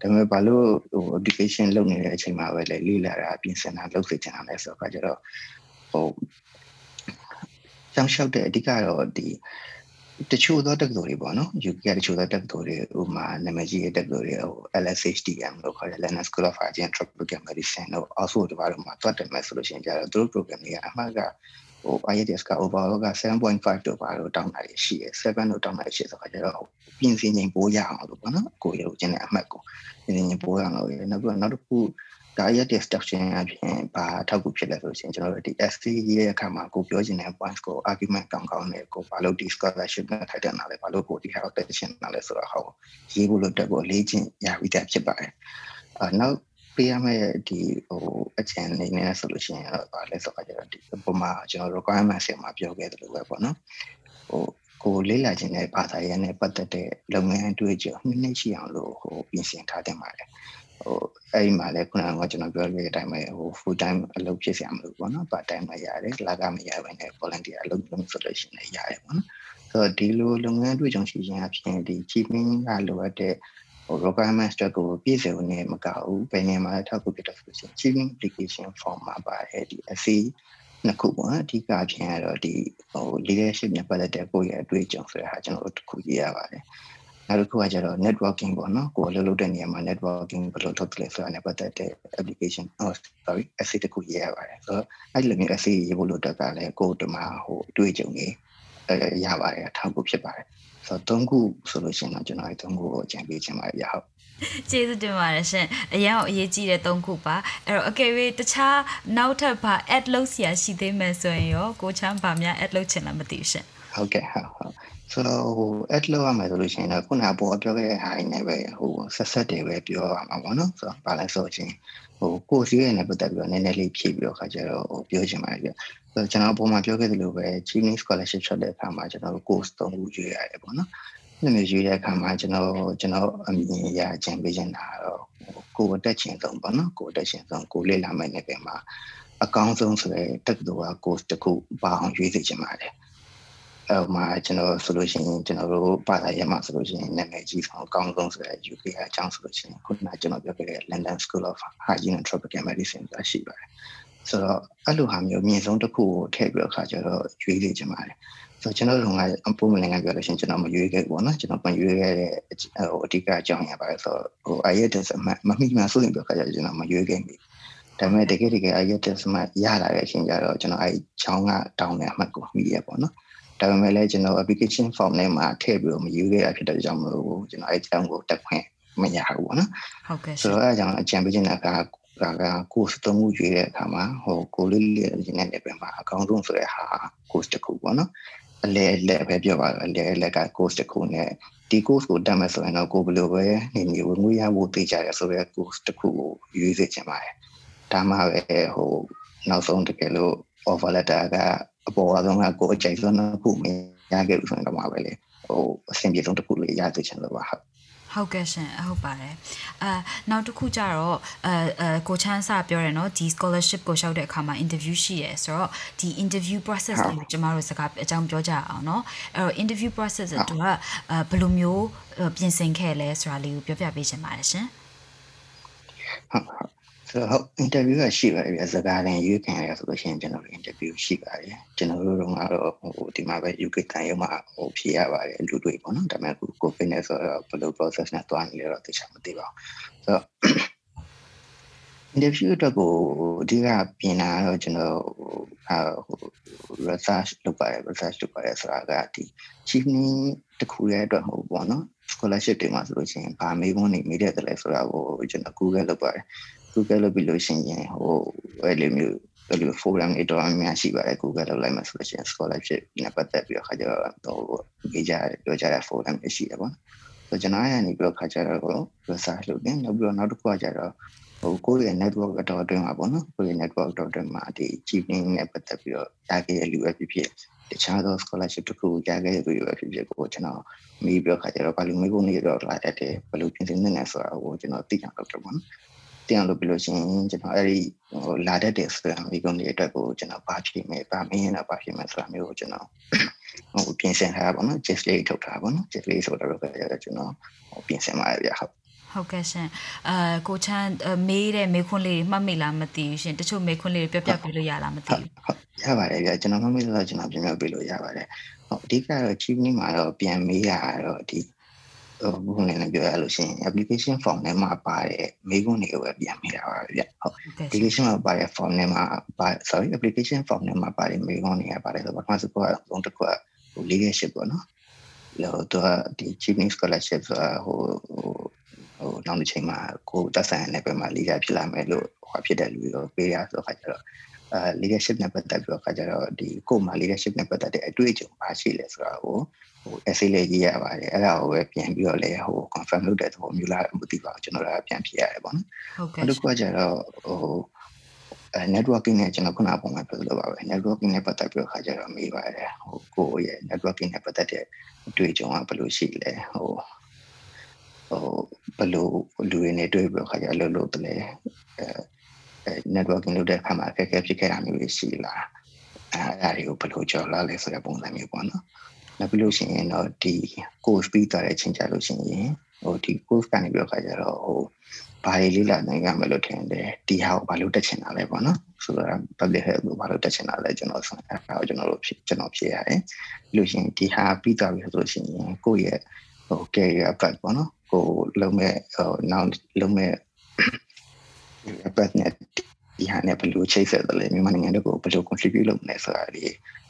[0.00, 5.18] ဒါပေမဲ့ဘာလို့ဟို education လုပ်နေတဲ့အချိန်မှာပဲလေလေ့လာတာအပြင်ဆင်တာလုပ်စေချင်တာလဲဆိုတော့ကျတော့
[5.92, 6.06] ဟို
[7.94, 9.28] ကျောင်းလျှောက်တဲ့အဓိကတော့ဒီ
[10.32, 20.46] တချို့သောတက္ကသိုလ်တွေပေါ့နော် UK တချို့သောတက္ကသိုလ်တွေဥမာနာမည်ကြီးတဲ့တက္ကသိုလ်တွေဟို LSHTM လို့ခေါ်တဲ့ London School of Hygiene and Tropical Medicine တို့ Oxford တို့ဘာလို့မှာတွတ်တယ်မယ်ဆိုလို့ရှိရင်ကြတော့သူတို့
[20.48, 21.20] program တွေကအမှတ်က
[21.84, 26.66] ဟို IELTS က overall က7.5တို့ဘာလို့တောင်းတာရှိရယ်7တို့တောင်းတာရှိဆိုတော့ကျတော့
[26.98, 29.60] ပြင်ဆင်ချိန်ပိုးရအောင်လို့ပေါ့နော်ကိုရုပ်ချင်းတဲ့အမှတ်ကို
[30.04, 31.78] ပြင်ဆင်ချိန်ပိုးရအောင်လို့နောက်ပြီးတော့နောက်တစ်ခု
[32.38, 35.84] ဒါရဲ့ destruction အပြင်ဘာထောက်ကူဖြစ်လဲဆိုရင်ကျွန်တော်တို့ဒီ SC
[36.18, 42.64] ရဲ့အခါမှာကိုပြောချင်တဲ့ points ကို argument ကောင်းကောင်းနဲ့ကိုဘာလို့ဒီ scholarship နဲ့ထိုက်တယ်နားလဲဘာလို့ကိုဒီ health attention နားလဲဆိုတော့ဟော
[43.14, 45.30] ရေးဖို့လို့တက်ဖို့လေ့ကျင့်ရပြီးသားဖြစ်ပါတယ်
[46.00, 46.36] အဲနောက်
[46.76, 48.02] ပေးရမယ့်ဒီဟို
[48.38, 53.56] အကျဉ်းနေနေဆိုလို့ရှိရင်တော့ဘာလဲဆိုတော့ကျွန်တော်ဒီပုံမှာကျွန်တော် requirement ဆင်မှာပြောခဲ့တယ်လို့ပဲပေါ့နော်
[54.30, 54.44] ဟို
[54.82, 60.28] ကိုလေ့လာခြင်းနဲ့ဘာသာရေးနဲ့ပတ်သက်တဲ့လုပ်ငန်းအတွေ့အကြုံနှစ်နှစ်ရှိအောင်လို့ဟိုပြင်ဆင်ထားတင်ပါတယ်
[60.82, 60.98] ဟို
[61.32, 69.26] အဲ့ဒီမှာလည်းခုနကကျွန်တော်ပြောခဲ့တဲ့အတိုင်းပဲဟို full time အလုပ်ဖြစ်စရာမလိုပေါ့နော် part time မရတယ်လကမရဘဲနဲ့ volunteer အလုပ်လုပ်ဆိုလို့ရှိရင်လည်းရတယ်ပေါ့နော်
[69.70, 73.34] ဆိုတော့ဒီလိုလုပ်ငန်းတွေ့ကြုံရှိခြင်းအပြင်ဒီ chiefing ကလိုအပ်တဲ့
[73.86, 80.08] ဟို requirement တွေကိုပြည့်စုံနေမကဘူးဘယ်နေမှာထောက်ကူဖြစ်တဲ့ဆိုရင် chiefing application form မှာပါတယ်ဒီ SC
[80.86, 82.54] နှစ်ခုပေါ့နော်အဓိကအဖြစ်ကတော့ဒီ
[82.92, 86.62] ဟို leadership နဲ့ပတ်သက်တဲ့ကိုယ့်ရဲ့အတွေ့အကြုံဆိုတဲ့ဟာကျွန်တော်တို့တစ်ခုရေးရပါတယ်
[87.28, 91.90] နောက်တစ်ခုကကျတော့ networking ပေါ့နော်ကိုယ်လှုပ်လှုပ်တဲ့နေရာမှာ networking ဘယ်လိုလုပ်လဲဆိုတာနဲ့ပတ်သက်တဲ့
[92.20, 92.92] application oh
[93.26, 98.26] sorry essay တစ်ခုရေးရပါတယ်ဆိုတော့အဲ့လိုမျိုး essay ရေးဖို့လို့တက်ကလည်းကိုယ်တမဟိုအတွေ့အကြုံတွေ
[98.88, 100.46] အဲရပါတယ်ထောက်ဖို့ဖြစ်ပါတယ်
[100.86, 101.38] ဆိုတော့၃ခု
[101.70, 104.06] ဆိုလို့ရှိရင်တော့ကျွန်တော်ဒီ၃ခုကိုအကြံပေးချင်ပါတယ်ရဟုတ်
[104.70, 108.78] ကျေးဇူးတင်ပါတယ်ရှင်အရင်အရေးကြီးတဲ့၃ခုပါအဲ့တော့အကယ်၍တခြား
[109.16, 113.64] နောက်ထပ်ဘာ add လုပ်စရာရှိသေးမယ်ဆိုရင်ရောကိုချမ်းဗာများ add လုပ်ချင်လားမသိဘူးရှင်
[113.94, 121.72] ဟုတ်ကဲ့ဟုတ်ဟုတ် ဆိုတော့ဟို add လုပ်ရမယ်ဆိုလို့ရှိရင်တော့ခုနကပေါ်ပြောခဲ့တဲ့ဟာတွေနဲ့ပဲဟိုဆက်ဆက်တွေပဲပြောရမှာပေါ့နော်ဆိုတော့ဘာလဲဆိုချင်း
[122.18, 125.68] ဟိုကိုစီးရဲနဲ့ပတ်သက်ပြီးတော့နည်းနည်းလေးဖြည့်ပြီးတော့ခါကျတော့ဟိုပြောချင်ပါတယ်ပြ
[126.12, 130.88] ဆိုတော့ကျွန်တော်ပုံမှန်ပြောခဲ့သလိုပဲ Chinese scholarship ချက်တဲ့အခါမှာကျွန်တော်တို့ course ၃ခုရွေးရတယ်ပေါ့နော်
[131.40, 132.70] အဲ့လိုရွေးတဲ့အခါမှာကျွန်တော်
[133.00, 135.22] ကျွန်တော်အမြင်အရအကြံပေးချင်တာတော့
[135.76, 138.76] ကိုယ်တက်ချင်ဆုံးပေါ့နော်ကိုယ်တက်ချင်ဆုံးကိုလေ့လာမယ့်နေပမှာ
[139.44, 142.92] အကောင်းဆုံးဆိုတဲ့တက်တူက course တစ်ခုပါအောင်ရွေးစေချင်ပါတယ်
[143.90, 153.68] အဲမှာကျွန်တော်ဆိုလို့ရှိရင်ကျွန်တော်တို့ဘာသာရေးမှာဆိုလို့ရှိရင်နာမည်ကြီးဆုံးအကောင်းဆုံးဆိုတဲ့ UK အကြောင်းဆိုလို့ရှိရင်ခုနကကျွန်တော်ပြောခဲ့တဲ့ London School of Hygiene and Tropical Medicine ဆိုတာရှိပါတယ်
[154.30, 158.16] ဆိုတော့အဲ့လိုဟာမျိုးမြင့်ဆုံးတစ်ခုကိုထည့်ပြီးတော့ခါကျတော့ရွေးစေချင်ပါတယ်
[158.62, 162.32] ဆိုတော့ကျွန်တော်တို့ကအပုံမှန်နိုင်ငံပြောလို့ရှိရင်ကျွန်တော်မရွေးခဲ့ဘူးပေါ့နော်ကျွန်တော်မရွေးခဲ့တဲ့
[162.90, 167.38] ဟိုအဓိကအကြောင်းရပါလဲဆိုတော့ဟို IELTS အမှမမိမှဆိုရင်ပြောခါကျကျွန်တော်မရွေးခဲ့ဘူး
[167.98, 171.50] ဒါပေမဲ့တကယ်တကယ် IELTS မှရလာတဲ့အချိန်ကျတော့ကျွန်တော်အဲ့ချောင်းက
[171.80, 173.14] တောင်းတဲ့အမှတ်ကိုမိရပေါ့နော်
[173.60, 178.64] ဒါပေမဲ့လည်းကျွန်တော် application form ထဲမှာထည့်ပြီးတော့မယူခဲ့ရဖြစ်တဲ့ကြောင့်မလို့ကျွန်တော်အဲ့အကြောင်းကိုတက်ခွင့်
[179.02, 179.70] မရဘူးပေါ့နော်
[180.06, 181.68] ဟုတ်ကဲ့ဆိုတော့အဲ့အကြောင်းအကြံပေးချင်တာက
[182.22, 186.84] ကက course သုံးခုရွေးတဲ့အခါမှာဟိုကိုလေးလေးရင်းနေတဲ့ပြန်မှာအကောင်းဆုံးဆိုတဲ့ဟာ
[187.30, 188.10] course တစ်ခုပေါ့နော်
[188.64, 191.28] အလဲအလဲပဲပြောပါတော့အလဲအလဲက course တစ်ခုနဲ့
[191.70, 193.44] ဒီ course ကိုတက်မယ်ဆိုရင်တော့ကိုဘယ်လိုပဲ
[193.74, 197.34] နေနေဝင်ငွေရဖို့သိကြရဆိုတဲ့ course တစ်ခုကိုရွေးစေချင်ပါတယ်
[197.92, 198.92] ဒါမှပဲဟို
[199.48, 200.34] နောက်ဆုံးတကယ်လို့
[200.70, 201.36] offer letter က
[201.88, 203.64] အပေါ်အဆုံးကကိုအကြိုက်ဆုံးတစ်ခုမ
[204.12, 205.12] ရခဲ့ဘူးဆိုရင်တော့မှပဲလေ
[205.46, 205.62] ဟို
[205.92, 207.62] အဆင်ပြေဆုံးတစ်ခုလေးရသေးချင်လို့ပါဟုတ်
[208.16, 209.34] ဟုတ်ကဲ့ရှင်ဟုတ်ပါတယ်
[209.82, 209.90] အဲ
[210.30, 219.02] နောက်တစ်ခုကျတော့အဲအဲကိုချမ်းစာပြောတယ်နော်ဒီ scholarship ကိုလျှောက်တဲ့အခါမှာ interview ရှိရဲဆိုတော့ဒီ interview process ကိုကျမတို့စကားအကြောင်းပြောကြအောင်နော်
[219.36, 221.84] အဲတော့ interview process တို့ကအဲဘယ်လိုမျိုး
[222.36, 224.66] ပြင်ဆင်ခဲ့လဲဆိုတာလေးကိုပြောပြပေးချင်ပါတယ်ရှင်
[226.30, 226.85] ဟုတ်ဟုတ်
[227.16, 239.56] ဆိုတော့ interview ကရှိပါတယ်ဗျစကားလည်းရွေးခံရဆိုလို့ရှိရင်ကျွန်တော်တို့ interview ရှိပါတယ်ကျွန်တော်တို့ကတော့ဟိုဒီမှာပဲ UK တန်ရုံမှာဟိုဖြေရပါတယ်လူတွေပေါ့နော်ဒါပေမဲ့ခု COVID နဲ့ဆိုတော့ဘယ်လို process နဲ့တွားနေလဲတော့သိချင်မသိပါဘူး
[240.04, 240.24] ဆိုတော့
[242.16, 242.92] interview အတွက်ကို
[243.42, 243.68] အဓိက
[244.00, 246.20] ပြင်တာတော့ကျွန်တော်ဟို
[246.88, 249.24] research လုပ်ပါတယ် research လုပ်ပါတယ်ဆိုတာကဒီ
[249.68, 250.04] chiefing
[250.60, 256.24] တခုရဲ့အတွက်မဟုတ်ဘူးပေါ့နော် scholarship တွေမှာဆိုလို့ရှိရင်ဗာမေးခွန်းနေမိတဲ့တယ်လဲဆိုတာကိုကျွန်တော် Google လုပ်ပါတယ်
[256.76, 258.16] Google လုပ်ပြီးလို့ရှိရင်ဟို
[258.64, 259.16] အဲ့လိုမျိုး
[259.50, 264.00] အဲ့လို forum တွေတော့အများရှိပါတယ် Google လောက်လိုက်မှဆိုလို့ရှိရင် scholarship နဲ့ပတ်သက်ပြီးတော့ခါကျတော့
[264.48, 264.60] ဟို
[264.94, 265.12] ရေးကြ
[265.44, 266.80] ပြောကြတဲ့ forum တွေရှိတယ်ပေါ့နော်
[267.28, 268.76] ဆိုကျွန်တော်အဲ့ကနေပြီးတော့ခါကျတော့ကို
[269.10, 270.92] research လုပ်တယ်နောက်ပြီးတော့နောက်တစ်ခုကကျတော့
[271.40, 277.28] ဟိုကိုယ့်ရဲ့ network အတော်အတွင်းမှာပေါ့နော်ကိုယ့်ရဲ့ network အတော်အတွင်းမှာဒီ cheating နဲ့ပတ်သက်ပြီးတော့ရခဲ့တဲ့လူပဲဖြစ်ဖြစ်
[277.70, 280.62] တခြားသော scholarship တစ်ခုရခဲ့တဲ့လူပဲဖြစ်ဖြစ်ကိုကျွန်တော်
[281.04, 285.64] မေးပြီးတော့ခါကျတော့ဘာလို့မေးဖို့နေတော့လာတတ်တယ်ဘယ်လိုပြင်ဆင်နေလဲဆိုတာကိုကျွန်တော်သိအောင်လုပ်တယ်ပေါ့နော်
[286.28, 287.78] တင်အောင်လုပ်ပြီးလို့ရှိရင်ကျွန်တော်အဲ့ဒီ
[288.24, 292.86] ဟိုလာတတ်တဲ့ဆိုတာမိကုန်းတွေအတွက်ကိုကျွန်တော်ဘာဖြစ်မယ်ဘာမင်းရင်တော့ဘာဖြစ်မယ်ဆိုတာမျိုးကိုကျွန်တော်
[293.72, 297.32] ဟိုပြင်ဆင်ထားတာပေါ့နော် gist လေးထုတ်ထားပါပေါ့နော် gist လေးဆိုတော့ကျွန်တော်
[297.72, 298.72] ဟိုပြင်ဆင်ပါတယ်ဗျဟုတ်
[299.12, 299.68] ဟုတ်ကဲ့ရှင်
[300.08, 300.88] အာကိုချမ်း
[301.28, 308.26] မေးတဲ့မေးခွန်းလေးတွေမှတ်မိလားမသိဘူးရှင်တချို့မေးခွန်းလေးတွေပြပြပြလို့ရလားမသိဘူးဟုတ်ရပါတယ်ဗျကျွန်တော်မှတ်မိလို့ကျွန်တော်ပြန်ပြပြလို့ရပါတယ်
[308.68, 310.72] ဟုတ်အဓိကတော့ chief မှာတော့ပြန်မေးရ
[311.06, 311.40] တော့ဒီ
[312.20, 317.34] ဟိုဘုန်းလည်းပြောရလို့ရှိရင် application form ထဲမှာပါတဲ့မေးခွန်းတွေကိုပဲပြန်မေးတာပါဗျဟုတ်
[317.66, 319.02] application မှာပါတဲ့ form ထဲမှာ
[319.38, 323.30] ပါ sorry application form ထဲမှာပါတဲ့မေးခွန်းတွေကပါတယ်ဆိုတော့ပထမဆုံးကတော့သုံးတစ်ခုက
[323.72, 324.64] ဟို leadership ပေါ့နော်
[325.42, 329.78] လို့တော့ဒီ chief scholarship ဆိုတာဟိုဟိုနောက်တစ်ချိန်မှာ
[330.10, 334.02] ကိုတက်ဆိုင်တဲ့ဘက်မှာ leader ဖြစ်လာမယ်လို့ဟောဖြစ်တဲ့လူတွေကိုပေးရဆိုခါကျတော့
[334.52, 339.38] အဲ leadership နဲ့ပတ်သက်ပြီးတော့ခါကျတော့ဒီကိုမှာ leadership နဲ့ပတ်သက်တဲ့အတွေ့အကြုံပါရှိလဲဆိုတာကို
[339.86, 345.66] ဟို essay လေးရေးရပါတယ်အဲ့ဒါကိုပဲပြန်ပြီးတော့လည်းဟို confirm လုပ်တဲ့သဘောမျိုးလားမသိပါဘူးကျွန်တော်လည်းပြန်ဖြေရတယ်ပေါ့နော်
[345.96, 347.56] ဟုတ်ကဲ့အဲ့ဒီကကျတော့ဟို
[348.54, 354.64] အဲ networking နဲ့ကျွန်တော်ခုနကပုံမှန်ပြောလို့ပါပဲ networking နဲ့ပတ်သက်ပြီးတော့ခါကျတော့မေးပါတယ်ဟိုကိုရဲ့ networking နဲ့ပတ်သက်တဲ့
[355.08, 356.70] အတွေ့အကြုံကဘယ်လိုရှိလဲဟို
[358.08, 358.24] ဟို
[358.78, 359.06] ဘယ်လို
[359.50, 361.22] လူတွေနဲ့တွေ့ပြီးတော့ခါကျအလုပ်လုပ်တယ်
[361.78, 361.86] အဲ
[362.96, 365.44] networking လုပ်တဲ့အခါမှာအခက်အခဲဖြစ်ခဲ့တာမျိုးတွေရှိလား
[366.14, 368.62] အဲအဲ့ဒါတွေကိုဘယ်လိုကျော်လာလဲဆိုတဲ့ပုံစံမျိုးပေါ့နော်
[369.18, 370.34] နောက်ပြီးလို့ရှိရင်တော့ဒီ
[370.84, 372.48] course ပြီးသွားတဲ့အချိန်ကြလို့ရှိရင်
[372.82, 374.60] ဟိုဒီ course ကနေပြီးတော့ခါကျတော့ဟို
[375.24, 383.00] ဘာတွေလေးလာနိုင်ရမယ်လို့ထင်တယ်ဒီဟာကိုဘာလို့တက်ချင်တာလဲပေါ့နော်ဆိုတော့ public health ကိုဘာလို့တက်ချင်တာလဲကျွန်တော်ဆိုအဲ့ဒါကိုကျွန်တော်တို့ဖြစ်ကျွန်တော်ဖြေရတယ်
[383.50, 386.00] ပြီးလို့ရှိရင်ဒီဟာပြီးသွားပြီဆိုလို့ရှိရင်ကိုယ့်ရဲ့
[386.48, 388.04] ဟို career path ပေါ့နော်ကို
[388.40, 389.48] လုံးမဲ့ဟိုနောက်
[389.80, 390.12] လုံးမဲ့
[391.96, 392.30] path နဲ့
[392.98, 396.44] ဒီဟာနဲ့ဘယ်လိုချိတ်ဆက်တယ်လဲမြန်မာနိုင်ငံတို့ကိုဘယ်လို contribute လုပ်မလဲဆိုတာဒီ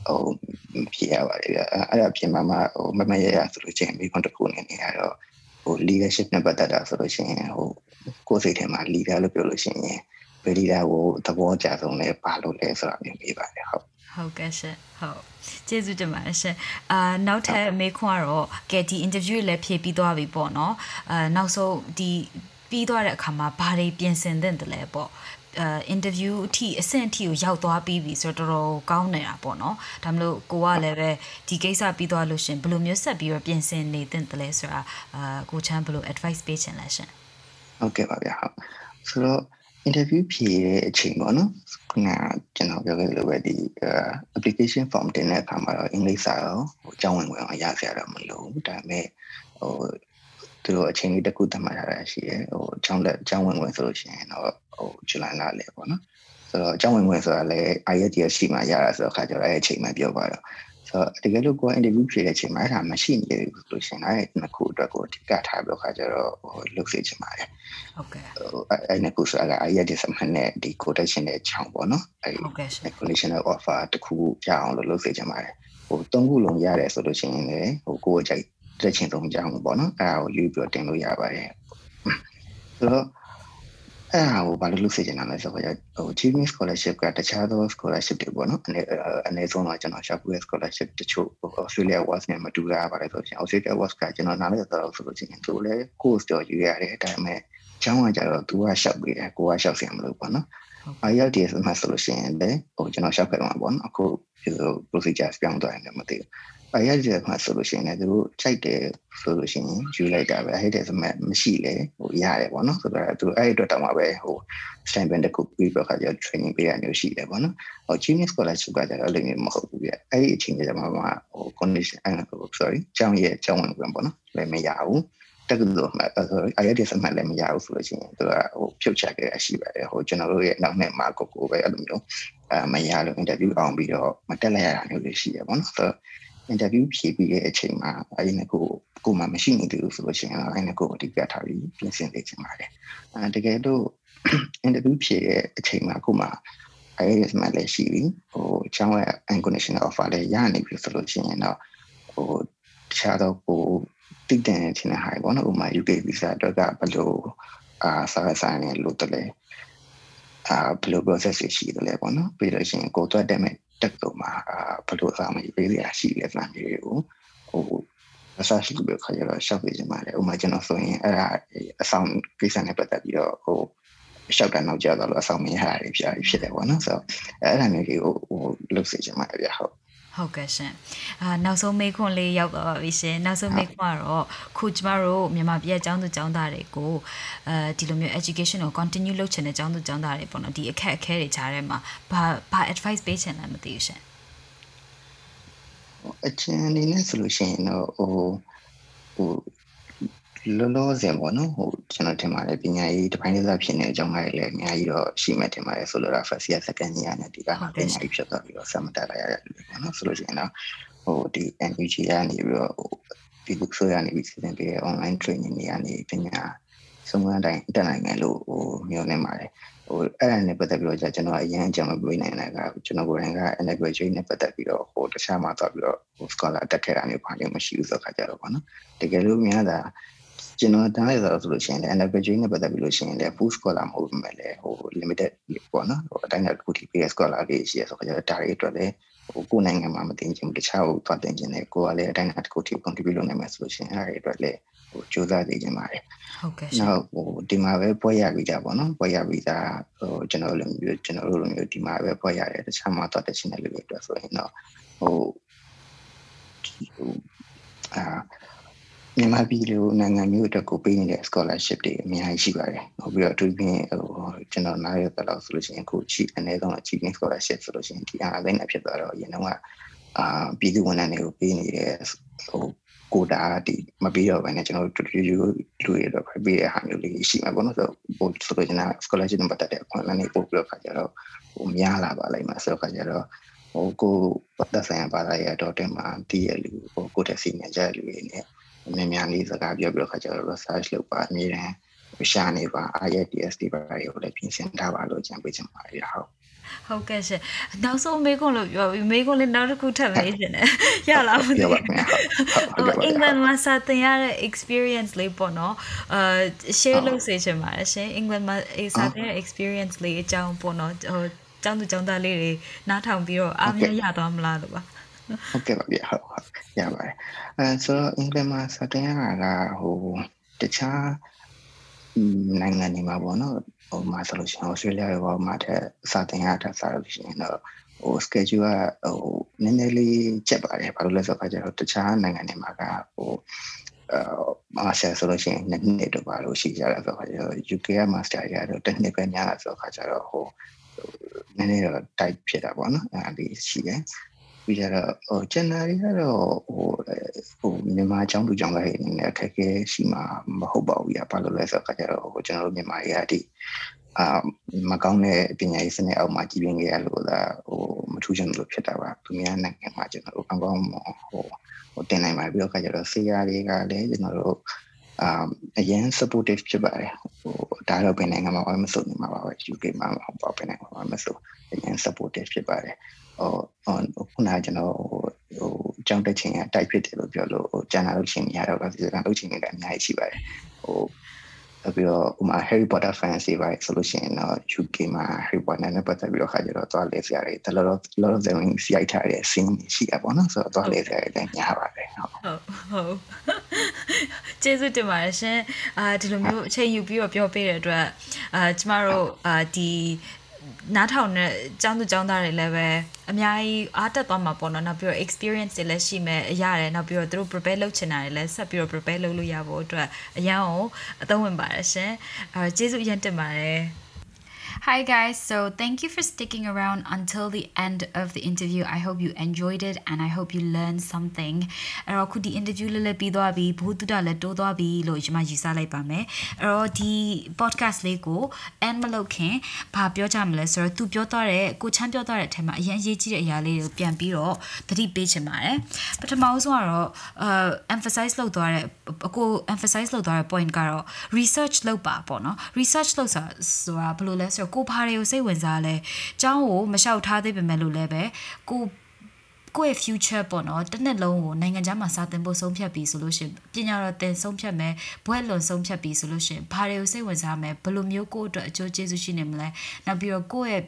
[0.06, 0.20] ဟို
[0.94, 5.14] ဖြစ်ရပါတယ်ဗျအဲ့ဒါပြင်မှာမှဟိုမမရရဆိုလို့ချင်းမိခွန်းတစ်ခုအနေနဲ့ကတော့
[5.62, 7.68] ဟို leadership နဲ့ပတ်သက်တာဆိုလို့ရှိရင်ဟို
[8.28, 10.00] ကိုယ်စိတ်ထဲမှာ leader လို့ပြောလို့ရှိရင်
[10.44, 15.20] ဘယ် leader ကိုသဘောကျဆုံးလဲပါလို့လဲဆိုတာမျိုးပြပါတယ်ဟုတ်ဟုတ်ကဲ့ရှင်ဟုတ်
[15.68, 16.56] ကျေးဇူးတင်ပါတယ်ရှင်
[16.92, 20.74] အာနောက်ထပ်မေးခွန်းကတော့ကဲဒီ interview လည်းဖြည့်ပြီးသွားပြီပေါ့နော်
[21.10, 22.10] အာနောက်ဆုံးဒီ
[22.70, 25.08] ပြီးသွားတဲ့အခါမှာဘာတွေပြင်ဆင်သင့်တယ်လဲပေါ့
[25.60, 31.10] အဲ interview အထိအဆင့်အထိကိုရောက်သွားပြီးပြီဆိုတော့တော်တော်ကောင်းနေတာပေါ့နော်ဒါမလို့ကိုကလည်းပဲ
[31.48, 34.80] ဒီကိစ္စပြီးသွားလို့ရှင်ဘယ်လိုမျိုးဆက်ပြီးတော့ပြင်ဆင်နေသင့်တယ်လဲဆိုတာ
[35.14, 37.08] အာကိုချမ်းဘယ်လို advice ပေးချင်လဲရှင်
[37.78, 38.54] ဟုတ်ကဲ့ပါဗျာဟုတ်
[39.08, 39.42] ဆိုတော့
[39.88, 41.50] interview ဖြေတဲ့အချိန်ပေါ့နော်
[41.90, 42.18] ခုနက
[42.56, 43.54] ကျွန်တော်ပြောခဲ့လို့ပဲဒီ
[44.36, 49.06] application form တင်တဲ့အခါမှာတော့အင်္ဂလိပ်စာရောဟိုအကြောင်းဝင်ဝင်အောင်ရစရာတော့မလိုဘူးဒါပေမဲ့
[49.58, 49.72] ဟို
[50.66, 54.44] သူတို့အချိန်လေးတစ်ခုသတ်မှတ်ထားတာရှိတယ်ဟိုအကြောင်းလက်အကြောင်းဝင်ဝင်ဆိုလို့ရှိရင်တော့
[54.76, 56.00] ဟိုဇူလိုင်လလေပေါ့နော်
[56.50, 60.42] ဆိုတော့အကြောင်းဝင်ဝင်ဆိုတာလည်း IELTS ရှိမှရတာဆိုတော့ခါကြတော့အဲ့အချိန်မှပြောပါတော့
[60.88, 67.48] ဆိုတော့တကယ်လို့ကိုယ် interview ဖြေတဲ့အချိန်မှာအဲ့ဒါမရှိနေဘူးဆိုလို့ရှိရင်အဲ့နှစ်ခုအတွက်ကိုအဓိကထားပြီးခါကြတော့ဟိုလုပ်စေချင်ပါတယ်
[67.96, 74.14] ဟုတ်ကဲ့ဟိုအဲ့နှစ်ခုဆိုတာ IELTS မှတ်နဲ့ဒီ quotation နဲ့ချောင်းပေါ့နော်အဲ့ဟုတ်ကဲ့ conditional offer တစ်ခု
[74.46, 75.54] ရအောင်လို့လုပ်စေချင်ပါတယ်
[75.88, 78.44] ဟိုသုံးခုလုံးရတယ်ဆိုလို့ရှိရင်လည်းဟိုကိုယ်ကြိုက်
[78.80, 81.48] တက်ချင်ဆုံးကြောင်းပေါ့နော်အဲ့ဒါကိုယူပြီးတော့တင်လို့ရပါတယ်
[82.78, 83.06] ဆိုတော့
[84.12, 88.80] အဲ့ဒါကိုဘာလို့လုပ်စေချင်တာလဲဆိုတော့ဟို achievement scholarship ကတခြားသော scholarship တွေပေါ့နော်အနေ
[89.28, 91.28] အနေဆုံးတော့ကျွန်တော် Shopware scholarship တချို့
[91.64, 97.40] Australia Awards နဲ့မတူတာပါတယ်ဆိုရင် Australia Awards ကကျွန်တော်နားလည်တော့ဆိုလို့ရှိရင်သူလည်း course တော့ယူရတယ်ဒါပေမဲ့
[97.82, 100.46] ကျောင်းကကြတော့သူကရှောက်ပြီးတယ်ကိုကရှောက်ဆင်မလို့ပေါ့နော်
[101.10, 104.04] IELTS မှာဆိုလို့ရှိရင်လည်းဟိုကျွန်တော်ရှောက်ခဲ့တော့မှာပေါ့နော်အခု
[104.42, 104.50] ဒီ
[104.90, 106.28] procedure ပြောင်းသွားရင်လည်းမသိဘူး
[106.74, 108.82] အရက်ကျမှာဆိုလို့ရှိရင်လည်းသူတို့ကြိုက်တယ်
[109.20, 114.36] ဆိုလို့ရှိရင်ယူလိုက်တာပဲဟဲ့တယ်ဆိုမှမရှိလေဟိုရတယ်ပေါ့နော်ဆိုတော့သူအဲ့အတွက်တောင်မှပဲဟို
[114.88, 117.54] stipend တစ်ခုပြီးတော့ခါကျ training ပေးရမျိုးရှိတယ်ပေါ့နော်
[117.86, 121.00] ဟို genius scholarship ကကြတော့အဲ့လိုမျိုးမဟုတ်ဘူးပြအဲ့ဒီအချိန်ကျမှမှ
[121.32, 125.02] ဟို condition အဲ့ဟို sorry ကျောင်းရဲ့ကျောင်းဝင်ပြန်ပေါ့နော်လည်းမရဘူး
[125.48, 132.02] တက္ကသိုလ်မှာ sorry IELTS မှလည်းမရဘူးဆိုလို့ရှိရင်သူကဟိုဖြုတ်ချခဲ့ရရှိပါတယ်ဟိုကျွန်တော်တို့ရဲ့နောက်နဲ့မှာကိုကိုပဲအဲ့လိုမျိုး
[132.52, 135.94] အဲမရလို့ interview အောင်ပြီးတော့မတက်လိုက်ရတာမျိုးတွေရှိရပေါ့နော်ဆိုတော့
[136.52, 138.60] interview ဖြေပြီးတဲ့အချိန်မှာအဲဒီနှစ်ခု
[139.04, 142.70] ကိုမှမရှိနေသေးဘူးဆိုလို့ရှိရင်အဲဒီနှစ်ခုအဓိကထားပြီးပြင်ဆင်နေချင်ပါတယ်
[143.14, 143.84] အဲတကယ်လို့
[144.66, 146.28] interview ဖြေတဲ့အချိန်မှာခုမှ
[147.04, 151.58] IELTS မှလည်းရှိပြီဟိုချောင်းရဲ့ unconditional offer လည်းရနေပြီဆိုလို့ရှိရင်တော့
[152.14, 152.30] ဟို
[152.90, 153.62] တခြားတော့ကို
[154.28, 157.10] တည်တဲ့ချင်တဲ့ဟာပေါ့နော်ဥပမာ UK visa အတွက်ကဘယ်လို
[157.82, 159.22] အာစာဆိုင်နေလို့တလဲ
[160.48, 166.96] အာဘယ်လို process တွေရှိသလဲပေါ့နော်ပြီးလို့ရှိရင်ကိုယ်သွားတက်မဲ့ တက်တော့မှာအာဘယ်လိုအစားမပေးရရှိလဲဆိုတာမျိုးတွေကို
[167.50, 167.64] ဟို
[168.40, 171.26] အစားရှိပြီးခါရတော့ရှောက်ပြခြင်းပါတယ်ဥပမာကျွန်တော်ဆိုရင်အဲ့ဒါ
[171.82, 172.08] အဆောင်
[172.40, 173.58] ကိစ္စနဲ့ပတ်သက်ပြီးတော့ဟို
[174.36, 177.04] ရှောက်တာနောက်ကျတော့လို့အဆောင်မရတာတွေဖြစ်ဖြစ်တယ်ပေါ့နော်ဆိုတော့
[177.42, 178.40] အဲ့ဒါမျိုးတွေကိုဟို
[178.74, 179.72] လုပ်စေချင်ပါတယ်ဗျဟုတ်
[180.16, 180.72] ဟုတ်ကဲ့ရှင်
[181.22, 184.24] အာနောက်ဆုံးမေးခွန်းလေးရောက်သွားပါပြီရှင်နောက်ဆုံးမေးခွန်းကတော့
[184.56, 186.92] ခုကျမတို့မြန်မာပြည်အကြောင်းသူကျောင်းသားတွေကို
[187.48, 191.78] အဲဒီလိုမျိုး education ကို continue လုပ်ချင်တဲ့ကျောင်းသူကျောင်းသားတွေပေါ့နော်ဒီအခက်အခဲတွေကြားထဲမှာ
[192.10, 194.00] ဘာဘာ advice ပေးချင်လဲမသိဘူးရှင်
[196.26, 198.12] အချင်းအနေနဲ့ဆိုလို့ရှိရင်တော့ဟို
[199.16, 199.30] ဟို
[200.58, 210.50] လောလောဆယ်ပေါ့နော်ဟိုကျွန်တော်ထင်ပါတယ်ပညာရေးတစ်ပိုင်းတစ်စားဖြစ်နေတဲ့အကြောင်းအရာတွေလည်းအများကြီးတော့ရှိမှထင်ပါတယ်ဆိုလိုတာ first year second year နဲ့ဒီကပညာရေးဖြစ်သွားပြီးတော့ဆက်မတက်လာရရတယ်ပေါ့နော်ဆိုလို့ရှိရင်တော့
[211.04, 212.90] ဟိုဒီ NUG ကနေပြီးတော့ဟို
[213.46, 216.42] ဒီ book ဆိုရနေပြီးစီစဉ်ပေးတဲ့ online training တွေကနေပညာ
[217.10, 219.50] စုံစမ်းတိုင်းတက်နိုင်မယ်လို့ဟိုမျိုးနေပါတယ်
[219.88, 228.64] ဟိုအဲ့ဒါနဲ့ပတ်သက်ပြီးတော့ကျွန်တော်အရင်အကြံမပေးနိုင်တဲ့ကကျွန်တော်ကိုယ်တိုင်က undergraduate နဲ့ပတ်သက်ပြီးတော့ဟိုတခြားမှာသွားပြီးတော့ဟို scholar တက်ခဲ့တာမျိုးဘာလို့မရှိဘူးဆိုတော့ခါကြတော့ပေါ့နော်
[229.00, 229.78] တကယ်လို့များတာ
[230.58, 235.30] ကျွန်တော်တန်းလိုက်ဆိုလို့ရှိရင်လည်း undergraduate နဲ့ပတ်သက်ပြီးလို့ရှိရင်လည်း full scholar မဟုတ်ဘူးမဲ့လည်းဟို limited
[235.72, 238.92] ပေါ့နော်ဟိုအတိုင်းတစ်ခုထိ PS scholar လေးရှိရဆိုတော့ဒါတွေအတွက်လည်း
[239.34, 244.58] ဟိုကိုယ်နိုင်ငံမှာမတင်ချင်ဘူးတခြားဟိုသွားတင်ချင်တယ်ကိုကလည်းအတိုင်းတစ်ခုထိ contribute လုပ်နိုင်မယ်ဆိုလို့ရှိရင်အဲ့ဒါတွေအတွက်လည်း
[244.90, 246.02] ဟိုကြိုးစားနေကြပါတယ်
[246.40, 254.50] ဟုတ်ကဲ့နောက်ဟိုဒီမှာပဲပွဲရပြီးကြပါတော့ပွဲရပြီးသားဟိုကျွန်တော်လိုမျိုးကျွန်တော်တို့လိုမျိုးဒီမှာပဲပွဲရတယ်တခြားမှာသွားတက်ချင်တဲ့လူတွေအတွက်ဆိုရင်တော့
[254.98, 255.16] ဟို
[257.94, 258.04] အာ
[259.18, 264.10] မြန်မာပြည်လိုနိုင်ငံမျိုးအတွက်ကိုပေးနေတဲ့ scholarship တွေအများကြီးရှိပါတယ်။နောက်ပြီးတော့အထူးဖြင့်ဟို
[264.52, 269.44] ကျွန်တော်နားရတဲ့လောက်ဆိုလို့ရှိရင်အခုချီအနည်းဆုံး achieving scholarship ဆိုလို့ရှိရင်ဒီအားသိနေဖြစ်သွားတော့အရင်တော့
[270.18, 270.26] အာ
[270.60, 271.92] ပြည်သူဝန်ထမ်းတွေကိုပေးနေတဲ့
[272.48, 272.64] ဟို
[273.14, 275.36] ကိုတာဒီမပြီးတော့ဘဲနဲ့ကျွန်တော်တို့တူတူလူ
[275.86, 277.94] တွေတော့ပေးတဲ့ဟာမျိုးလေးရှိမှာပေါ့နော်ဆိုတော့
[278.46, 281.10] ဆိုတော့ကျွန်တော် scholarship နဲ့ပတ်သက်တဲ့အခွင့်အလမ်းတွေပို့ပြီးတော့ခါကြတော့
[281.54, 283.24] ဟိုများလာပါလိမ့်မယ်ဆိုတော့ခါကြတော့
[283.72, 284.16] ဟိုကို
[284.58, 288.44] ပတ်သက်ဆိုင်ရာဘာသာရေးတော့တင်မှာတည်ရလူဟိုကိုတက်စီနေကြလူတွေနဲ့
[288.94, 291.72] များများလေးစကားပြောပြီးတော့ခါကျတော့ research လုပ်ပါအမြဲတမ်း
[292.32, 296.28] ရှာနေပါ IELTS တွေပါတွေကိုလည်းပြင်ဆင်ထားပါလို့ကြံပေးချင်ပါတယ်ဟုတ်
[296.86, 297.40] ဟုတ်ကဲ့ရှင်
[297.84, 300.68] နောက်ဆုံးမေးခွန်းလို့ပြောပြီးမေးခွန်းလေးနောက်တစ်ခုထပ်မေးရှင်တယ်
[301.10, 301.82] ရလားမသိဘူး
[303.04, 305.74] အင်္ဂလန်မှာစာသင်ရတဲ့ experience လေးပေါ့နော်
[306.12, 306.40] အာ
[306.80, 308.56] share လုပ်စေချင်ပါတယ်ရှင်အင်္ဂလန်မှာ
[308.96, 311.24] စာသင်ရတဲ့ experience လေးအကြောင်းပေါ့နော်ဟို
[311.62, 312.52] ကျောင်းသူကျောင်းသားလေးတွေ
[312.88, 314.82] နားထောင်ပြီးတော့အားမရသွားမလားလို့ပါ
[315.50, 316.44] ဟုတ်ကဲ့ပါဗျဟုတ်ဟုတ်
[316.80, 317.14] ရပါတယ်
[317.58, 319.08] အဲဆိုတော့အင်္ဂလန်မှာစတင်ရ
[319.42, 319.96] တာကဟို
[320.60, 321.06] တခြား
[322.60, 323.56] နိုင်ငံတွေမှာပေါ့နော်
[323.88, 327.58] ဟိုမှာဆိုလို့ရှိရင် Australia ရောမှာတဲ့စတင်ရတာဆိုလို့ရှိရင်တော့
[328.02, 328.64] ဟို schedule
[329.02, 332.82] ကဟိုနည်းနည်းလေးကျက်ပါတယ်ဘာလို့လဲဆိုတော့ကျတော့တခြားနိုင်ငံတွေမှာက
[333.14, 333.30] ဟို
[334.12, 334.20] အာ
[334.76, 340.44] မာစတာဆိုလို့ရှိရင်နှစ်နှစ်တော့ပါလို့ရှိကြတယ်ဆိုတော့ UK က master ရတော့တစ်နှစ်ပဲများလာဆိုတော့ခါကျတော့ဟို
[341.56, 344.00] နည်းနည်းတော့ type ဖြစ်တာပေါ့နော်အဲ့ဒီရှိတယ်
[344.66, 346.88] ပြီးကြတော့ဟိုကျန်တာတွေကတော့ဟို
[347.60, 350.22] ဟိုမြန်မာအကြောင်းသူကြောင့်လည်းအနေနဲ့အခက်အခဲရှိမှာ
[350.60, 353.40] မဟုတ်ပါဘူးပြဘာလို့လဲဆိုတော့ကြတော့ဟိုကျွန်တော်တို့မြန်မာတွေကဒီ
[354.18, 354.26] အာ
[354.90, 361.44] မကောင်းတဲ့ပညာရေးစနစ်အောက်မှာကြီးပြင်းခဲ့ရလို့သာဟိုမထူးချင်လို့ဖြစ်တာပါသူများနိုင်ငံမှာကျွန်တော်တို့ကောင်းကောင်းဟို
[361.94, 364.58] ဟိုတင်နိုင်ပါပြီးတော့ကြတော့ဆေးရတွေကလည်းကျွန်တော်တို့
[365.22, 365.46] အာ
[365.78, 367.54] အရင် supportive ဖြစ်ပါတယ်ဟို
[367.88, 371.36] ဒါတော့ဘယ်နိုင်ငံမှာမဆိုနေမှာပါပဲ UK မှာမဟုတ်ပါဘယ်နိုင်ငံမှာမဆို
[371.72, 372.96] အရင် supportive ဖြစ်ပါတယ်
[373.38, 373.52] ဟို
[374.32, 375.20] ခုနကကျွန်တော်ဟို
[375.58, 375.72] ဟို
[376.06, 380.40] ကြောင်းတက်ခြင်းကတိုက်ဖြစ်တယ်လို့ပြောလို့ဟိုကျန်တာလို့ချင်းရတော့ကဒီစကားလုပ်ခြင်းတွေလည်းအများကြီးရှိပါတယ်
[380.82, 380.98] ဟို
[381.94, 393.16] ပြီးတော့ဥမာ Harry Potter fans တွေပါဆိုလို့ရှိရင်တော့ UK မှာ Harry Potter နဲ့ပတ်သက်ပြီးတော့ခါကြတော့သွားလေဆရာတွေတလောလောလောလောဆယ်ဝင်စီရိုက်ထားတဲ့ scene ရှိတာပေါ့နော်ဆိုတော့သွားလေဆရာတွေလည်းညားပါတယ်ဟုတ်ဟုတ်ဟုတ်
[394.62, 395.58] ကျေးဇူးတင်ပါတယ်ရှင်
[395.98, 398.04] အာဒီလိုမျိုးအချိန်ယူပြီးတော့ပြောပေးတဲ့အတွက်
[398.54, 399.92] အာကျမတို့အာဒီ
[400.94, 401.50] နားထောင်တဲ့
[401.82, 402.88] ကျောင်းသူကျောင်းသားတွေလည်းပဲ
[403.30, 410.84] အများကြီးအားတက်သွားမှာပေါ့နော်နောက်ပြီးတော့ experience တွေလည်းရှိမယ်ရတယ်နောက်ပြီးတော့သူတို့ prepare လုပ်ချင်တာတွေလည်းဆက်ပြီးတော့ prepare လုပ်လို့ရဖို့အတွက်အရန်ကို
[411.22, 412.12] အသုံးဝင်ပါတယ်ရှင်
[412.54, 413.80] အဲကျေးဇူးအရင်တင်ပါတယ်
[414.87, 418.83] Hi guys, so thank you for sticking around until the end of the interview.
[418.83, 421.55] I hope you enjoyed it and I hope you learned something.
[422.07, 426.23] အဲ့တော့ခုဒီ interview လေးလေးပြီးသွားပြီဘုသူတလည်းတိုးသွားပြီလို့ကျွန်မယူဆလိုက်ပါမယ်။
[426.61, 427.13] အဲ့တော့ဒီ
[427.59, 428.41] podcast လေးကို
[428.87, 429.53] end မလုပ်ခင်
[429.95, 434.55] ဘာပြောကြမလဲဆိုတော့သူပြောသွားတဲ့ကိုချမ်းပြောသွားတဲ့အထက်မှာအရင်ရေးကြည့်တဲ့အရာလေးကိုပြန်ပြီးတော့
[434.89, 435.75] သတိပေးချင်ပါတယ်။
[436.21, 437.09] ပထမဆုံးကတော့
[437.43, 438.83] အာ emphasize လုပ်သွားတဲ့
[439.27, 441.03] အကို emphasize လုပ်သွားတဲ့ point ကတော့
[441.37, 443.43] research လုပ်ပါပေါ့နော်။ research လုပ်ဆို
[444.01, 445.94] တာဘယ်လိုလဲဆို တော့ကိုဘာတွေကိုစိတ်ဝင်စားလဲ
[446.42, 448.22] ကျောင်းကိုမလျှောက်ထားသေးပေမဲ့လို့လည်းပဲ
[448.70, 448.82] ကို
[449.76, 454.92] ကိုယ့်ရဲ့ future ပေါ့နော်တစ်နှစ်လုံးကိုနိုင်ငံခြားမှာစာသင်ဖို့ဆုံးဖြတ်ပြီးဆိုလို့ရှင်ပညာတော်သင်ဆုံးဖြတ်မယ်
[455.26, 459.68] ဘွဲ့လွန်ဆုံးဖြတ်ပြီးဆိုလို့ရှင်ဘာတွေကိုစိတ်ဝင်စားမယ်ဘယ်လိုမျိုးကိုယ့်အတွက်အကျိုးကျေးဇူးရှိနေမလဲ
[460.06, 460.84] နောက်ပြီးတော့ကိုယ့်ရဲ့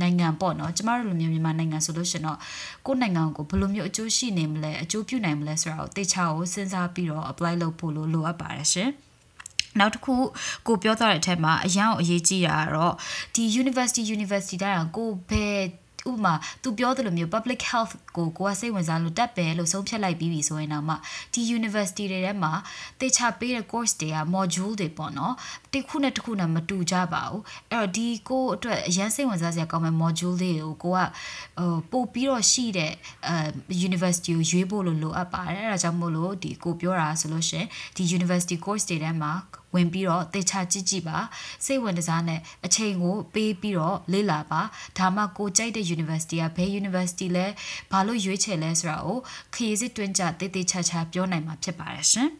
[0.00, 2.38] နိုင်ငံပေါ့နော်ကျမတို့လိုမျိုးမြန်မာနိုင်ငံဆိုလို့ရှင်တော့
[2.86, 8.90] ကိုယ့်နိုင်ငံကိုဘယ်လိုမျိုးအကျိုးရှိနေမလဲအကျိုးပြုနိုင်မလဲဆိုတာကိုတေချာကိုစဉ်းစားပြီးတော့ apply လုပ်ဖို့လိုလိုအပ်ပါတယ်ရှင်
[9.80, 10.14] နောက်တစ်ခု
[10.66, 12.94] ကိုပြောသွားတဲ့အထက်မှာအရင်အရေးကြီးတာကတော့
[13.34, 15.60] ဒီ university university တိုင်းကကိုဘယ်
[16.10, 20.94] ဥပမာသူပြောသလိုမျိုး public health ကိုကိုကစိတ်ဝင်စားလို့တက်ပဲလို့ဆုံးဖြတ်လိုက်ပြီးပြီဆိုရင်တော့မှ
[21.32, 22.52] ဒီ university တွေထဲမှာ
[23.00, 25.34] တေချာပေးတဲ့ course တွေက module တွေပေါ့နော်
[25.72, 30.98] တစ်ခုနဲ့တစ်ခုနဲ့မတူကြပါဘူးအဲ့တော့ဒီကိုအတွက်အရင်စိတ်ဝင်စားစရာကောင်းမဲ့ module တွေကိုကိုက
[31.58, 32.92] ဟိုပို့ပြီးတော့ရှိတဲ့
[33.28, 37.64] အဲ university ကိုရွေးဖို့လို့လိုအပ်ပါတယ်အဲ့ဒါကြောင့်မို့လို့ဒီကိုပြောတာဆိုလို့ရှင်
[37.96, 39.32] ဒီ university course တွေထဲမှာ
[39.76, 41.18] ဝင်ပြီးတော့တေချာကြည့်ကြည့်ပါ
[41.64, 44.60] စိတ်ဝင်စားနဲ့အချိန်ကိုပေးပြီးတော့လေ့လာပါ
[44.98, 47.46] ဒါမှကိုကြိုက်တဲ့ university ကဘယ် university လဲ
[47.92, 49.18] ဘာလို့ရွေးချယ်လဲဆိုတာကို
[49.54, 52.30] ခရီးစစ်တွင်းကြတေးသေးချာချာပြောနိုင်မှာဖြစ်ပါတယ်ရှင်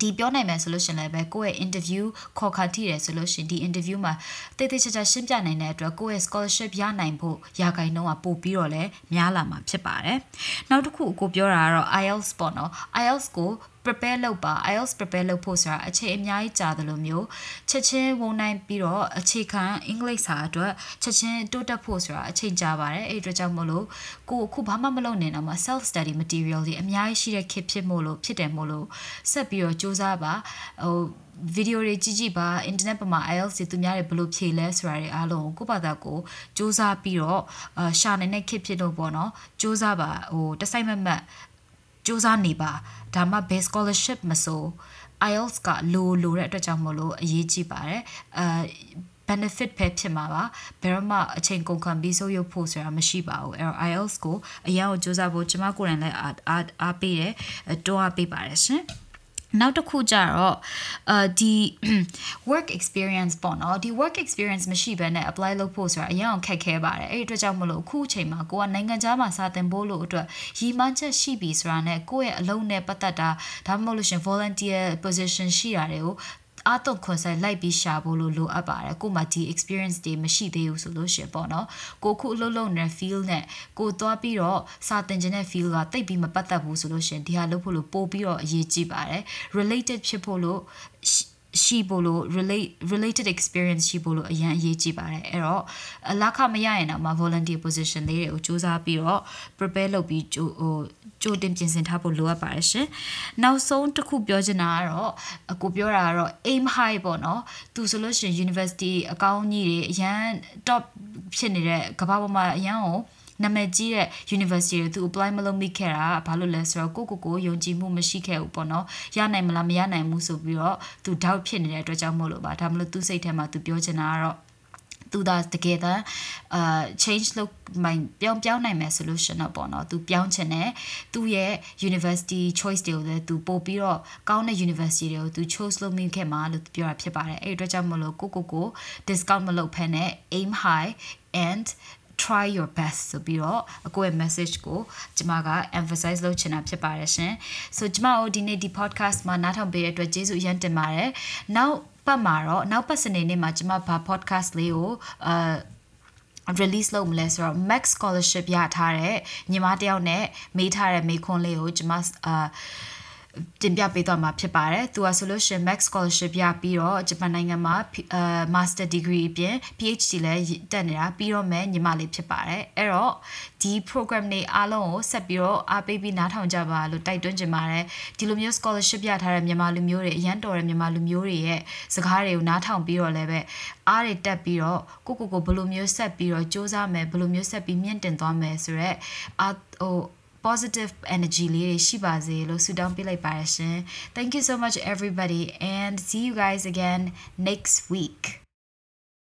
[0.00, 2.04] ဒီပြောနိုင်မယ်ဆိုလို့ရှင်လည်းပဲကိုယ့်ရဲ့ interview
[2.38, 4.14] ခေါ်ခါထိတယ်ဆိုလို့ရှင်ဒီ interview မှာ
[4.58, 10.18] တိတ်တိတ်ချာချာရှင်းပြနိုင်တဲ့အတွက်ကိုယ့်ရဲ့ scholarship ရနိုင်ဖို့ရာခိုင်နှုန်းကပို့ပြီးတော့လည်းများလာမှာဖြစ်ပါတယ်။
[10.70, 12.70] နောက်တစ်ခုကိုပြောတာကတော့ IELTS ပေါ့နော်။
[13.02, 13.50] IELTS ကို
[13.84, 17.26] prepare လုပ်ပါ IELTS prepare လုပ်ဖို့ဆိုတာအချိန်အများကြီးကြာတယ်လို့မျိုး
[17.70, 23.84] ချက်ချင်းဝန်နိုင်ပြီးတော့အခြေခံအင်္ဂလိပ်စာအတွက်ချက်ချင်းတိုးတက်ဖို့ဆိုတာအချိန်ကြာပါတယ်အဲ့အတွက်ကြောင့်မို့လို့
[24.30, 28.86] ကိုအခုဘာမှမလုပ်နေတော့မှ self study material တွေအများကြီးရှိတဲ့ခေတ်ဖြစ်မို့လို့ဖြစ်တယ်မို့လို့
[29.30, 30.32] ဆက်ပြီးတော့စူးစမ်းပါ
[30.84, 30.98] ဟို
[31.54, 36.18] ဗီဒီယိုတွေကြည့်ကြည့်ပါ internet ပေါ်မှာ IELTS တွေသူများတွေဘယ်လိုဖြေလဲဆိုတာတွေအားလုံးကိုကိုယ့်ဘာသာကို
[36.56, 37.42] စူးစမ်းပြီးတော့
[37.78, 41.22] အာရှာနေတဲ့ခေတ်ဖြစ်လို့ပေါ့နော်စူးစမ်းပါဟိုတစိုက်မမတ်
[42.06, 42.72] စူးစမ်းနေပါ
[43.14, 44.62] ဒါမှ base scholarship မဆို
[45.30, 48.02] IELTS ကလိုလိုတဲ့အတွက်ကြောင့်မလို့အရေးကြီးပါတယ်
[48.38, 48.46] အဲ
[49.28, 50.42] benefit ပဲဖြစ်မှာပါ
[50.82, 54.36] ဘယ်တော့မှအချိန်ကုန်ခံပြီးဆိုရုပ်ဖို့ဆိုတာမရှိပါဘူးအဲ့တော့ IELTS ကို
[54.68, 56.34] အရင်ကိုစူးစမ်းဖို့ကျွန်မကိုယ်တိုင်လည်းအား
[56.82, 57.32] အားပေးတယ်
[57.86, 58.82] တွန်းအားပေးပါတယ်ရှင်
[59.60, 60.56] နောက်တစ်ခုကြတော့
[61.10, 61.54] အာဒီ
[62.50, 70.26] work experience ပေါ့နော်ဒီ work experience မရှိဘဲနဲ့ apply လုပ်ဖို့ဆိုတာအရင်အောင်ခက်ခဲပါတယ်အဲ့ဒီအတွက်ကြောင့်မလို့အခုအချိန်မှာကိုကနိုင်ငံခြားမှာစာသင်ဖို့လို့အတွက်
[70.58, 73.30] ရည်မှန်းချက်ရှိပြီဆိုတာနဲ့ကိုယ့်ရဲ့အလုပ်နဲ့ပတ်သက်တာ
[73.66, 76.14] ဒါမှမဟုတ်လို့ရှင် volunteer position ရှိတာတွေကို
[76.68, 81.66] အားတော့ခွန်ဆိုင်လိုက်ပြီးရှာဖို့လို့လိုအပ်ပါတယ်ကိုမှဒီ experience တွေမရှိသေးဘူးဆိုလို့ရှင်ပေါ့နော်
[82.04, 83.44] ကိုခုအလုပ်လုပ်နေတဲ့ feel နဲ့
[83.78, 89.22] ကိုသွားပြီးတော့စာသင်ခြင်းတဲ့ feel ကတိတ်ပြီးမပတ်သက်ဘူးဆိုလို့ရှင်ဒီဟာလုပ်ဖို့လို့ပို့ပြီးတော့အရေးကြီးပါတယ်
[89.58, 90.60] related ဖြစ်ဖို့လို့
[91.64, 95.62] ရှိဖို့လို့ relate related experience ရှိဖို့လို့အရင်အရေးကြီးပါတယ်အဲ့တော့
[96.10, 99.20] အလားခမရရင်တော့မ volunteer position လေးတွေကိုစူးစမ်းပြီးတော့
[99.58, 100.76] prepare လုပ်ပြီးဟို
[101.22, 102.86] ကြိုတင်ပြင်ဆင်ထားဖို့လိုအပ်ပါတယ်ရှင်
[103.42, 105.12] နောက်ဆုံးတစ်ခုပြောချင်တာကတော့
[105.52, 107.40] အကိုပြောတာကတော့ aim high ပေါ့နော်
[107.74, 110.20] သူဆိုလို့ရှိရင် university အကောင်းကြီးတွေအရန်
[110.68, 110.82] top
[111.36, 112.98] ဖြစ်နေတဲ့ကမ္ဘာပေါ်မှာအရန်ကို
[113.42, 118.84] နာမည်ကြီးတဲ့ university တွေသူ apply မလုပ်မိခဲ့တာဘာလို့လဲဆိုတော့ကိုကိုကိုယုံကြည်မှုမရှိခဲ့ဘူးပေါ့နော်
[119.16, 124.36] ရနိုင်မလားမရနိုင်ဘူးဆိုပြီးတော့သူ doubt ဖြစ်နေတဲ့အတွက်ကြောင့်မို့လို့ပါဒါမှမဟုတ်သူစိတ်ထဲမှာသူပြောချင်တာကတော့
[125.12, 126.02] သူဒါတကယ်တမ်း
[126.54, 127.52] အာ change လုပ်
[127.84, 130.70] မိုင်ပြောင်းပြောင်းနိုင်မယ် solution တော့ပေါ့နော်သူပြောင်းချင်တယ်
[131.14, 131.52] သူရဲ့
[131.88, 138.66] university choice တွေကိုလည်းသူပို့ပြီးတော့ကောင်းတဲ့ university တွေကိုသူ choose လုပ်မိခဲ့မှာလို့ပြောတာဖြစ်ပါတယ်အဲ့အတွက်ကြောင့်မလို့ကိုကိုကို
[139.08, 140.04] discount မလုပ်ဖ ೇನೆ
[140.38, 140.90] aim high
[141.48, 141.66] and
[142.22, 144.80] try your best ဆိုပြီးတော့အကိုရဲ့ message ကို
[145.16, 145.48] ကျမက
[145.80, 147.32] emphasize လုပ်ချင်တာဖြစ်ပါတယ်ရှင်။
[147.76, 151.10] so ကျမတို့ဒီနေ့ဒီ podcast မှာနားထောင်ပေးတဲ့အတွက်ကျေးဇူးအရင်တင်ပါတယ်။
[151.56, 154.90] နောက်ပတ်မှာတော့နောက်ပတ်စနေနေ့မှာကျမဘာ podcast လေးကို
[155.26, 155.56] အာ
[156.60, 159.16] release လုပ်မလဲဆိုတော့ max scholarship ရထားတဲ့
[159.52, 160.24] ညီမတယောက်နဲ့
[160.58, 161.92] မေးထားတဲ့မေးခွန်းလေးကိုကျမ
[162.26, 162.46] အာ
[163.62, 167.76] တင်ပြပေးသွားမှာဖြစ်ပါတယ်။သူကဆိုလို့ရှင် Max Scholarship ရပြီးတော့ဂျပန်နိုင်ငံမှာ
[168.14, 168.22] အဲ
[168.54, 170.42] Master Degree အပြင် PhD လည်း
[170.72, 173.12] တက်နေတာပြီးတော့မဲ့ညီမလေးဖြစ်ပါတယ်။အဲ့တော့
[173.62, 177.84] ဒီ program တွေအားလုံးကိုဆက်ပြီးတော့အားပေးပြီးနားထောင်ကြပါလို့တိုက်တွန်းချင်ပါတယ်။
[178.18, 181.60] ဒီလိုမျိုး scholarship ရထားတဲ့မြန်မာလူမျိုးတွေအရန်တော်တဲ့မြန်မာလူမျိုးတွေရဲ့
[181.94, 183.40] စကားတွေကိုနားထောင်ပြီးတော့လည်းပဲ
[183.88, 188.96] အားတွေတက်ပြီးတော့ကိုကိုကိုဘယ်လိုမျိုးဆက်ပြီးတော့စူးစမ်းမယ်ဘယ်လိုမျိုးဆက်ပြီးမြင့်တင်သွားမယ်ဆိုတော့
[189.40, 189.48] အာ
[189.80, 189.96] ဟို
[190.47, 193.77] positive energy လေးတွေရှိပါစေလို့ဆုတောင်းပေးလိုက်ပါတယ်ရှင်
[194.15, 195.41] Thank you so much everybody
[195.79, 197.01] and see you guys again
[197.49, 198.21] next week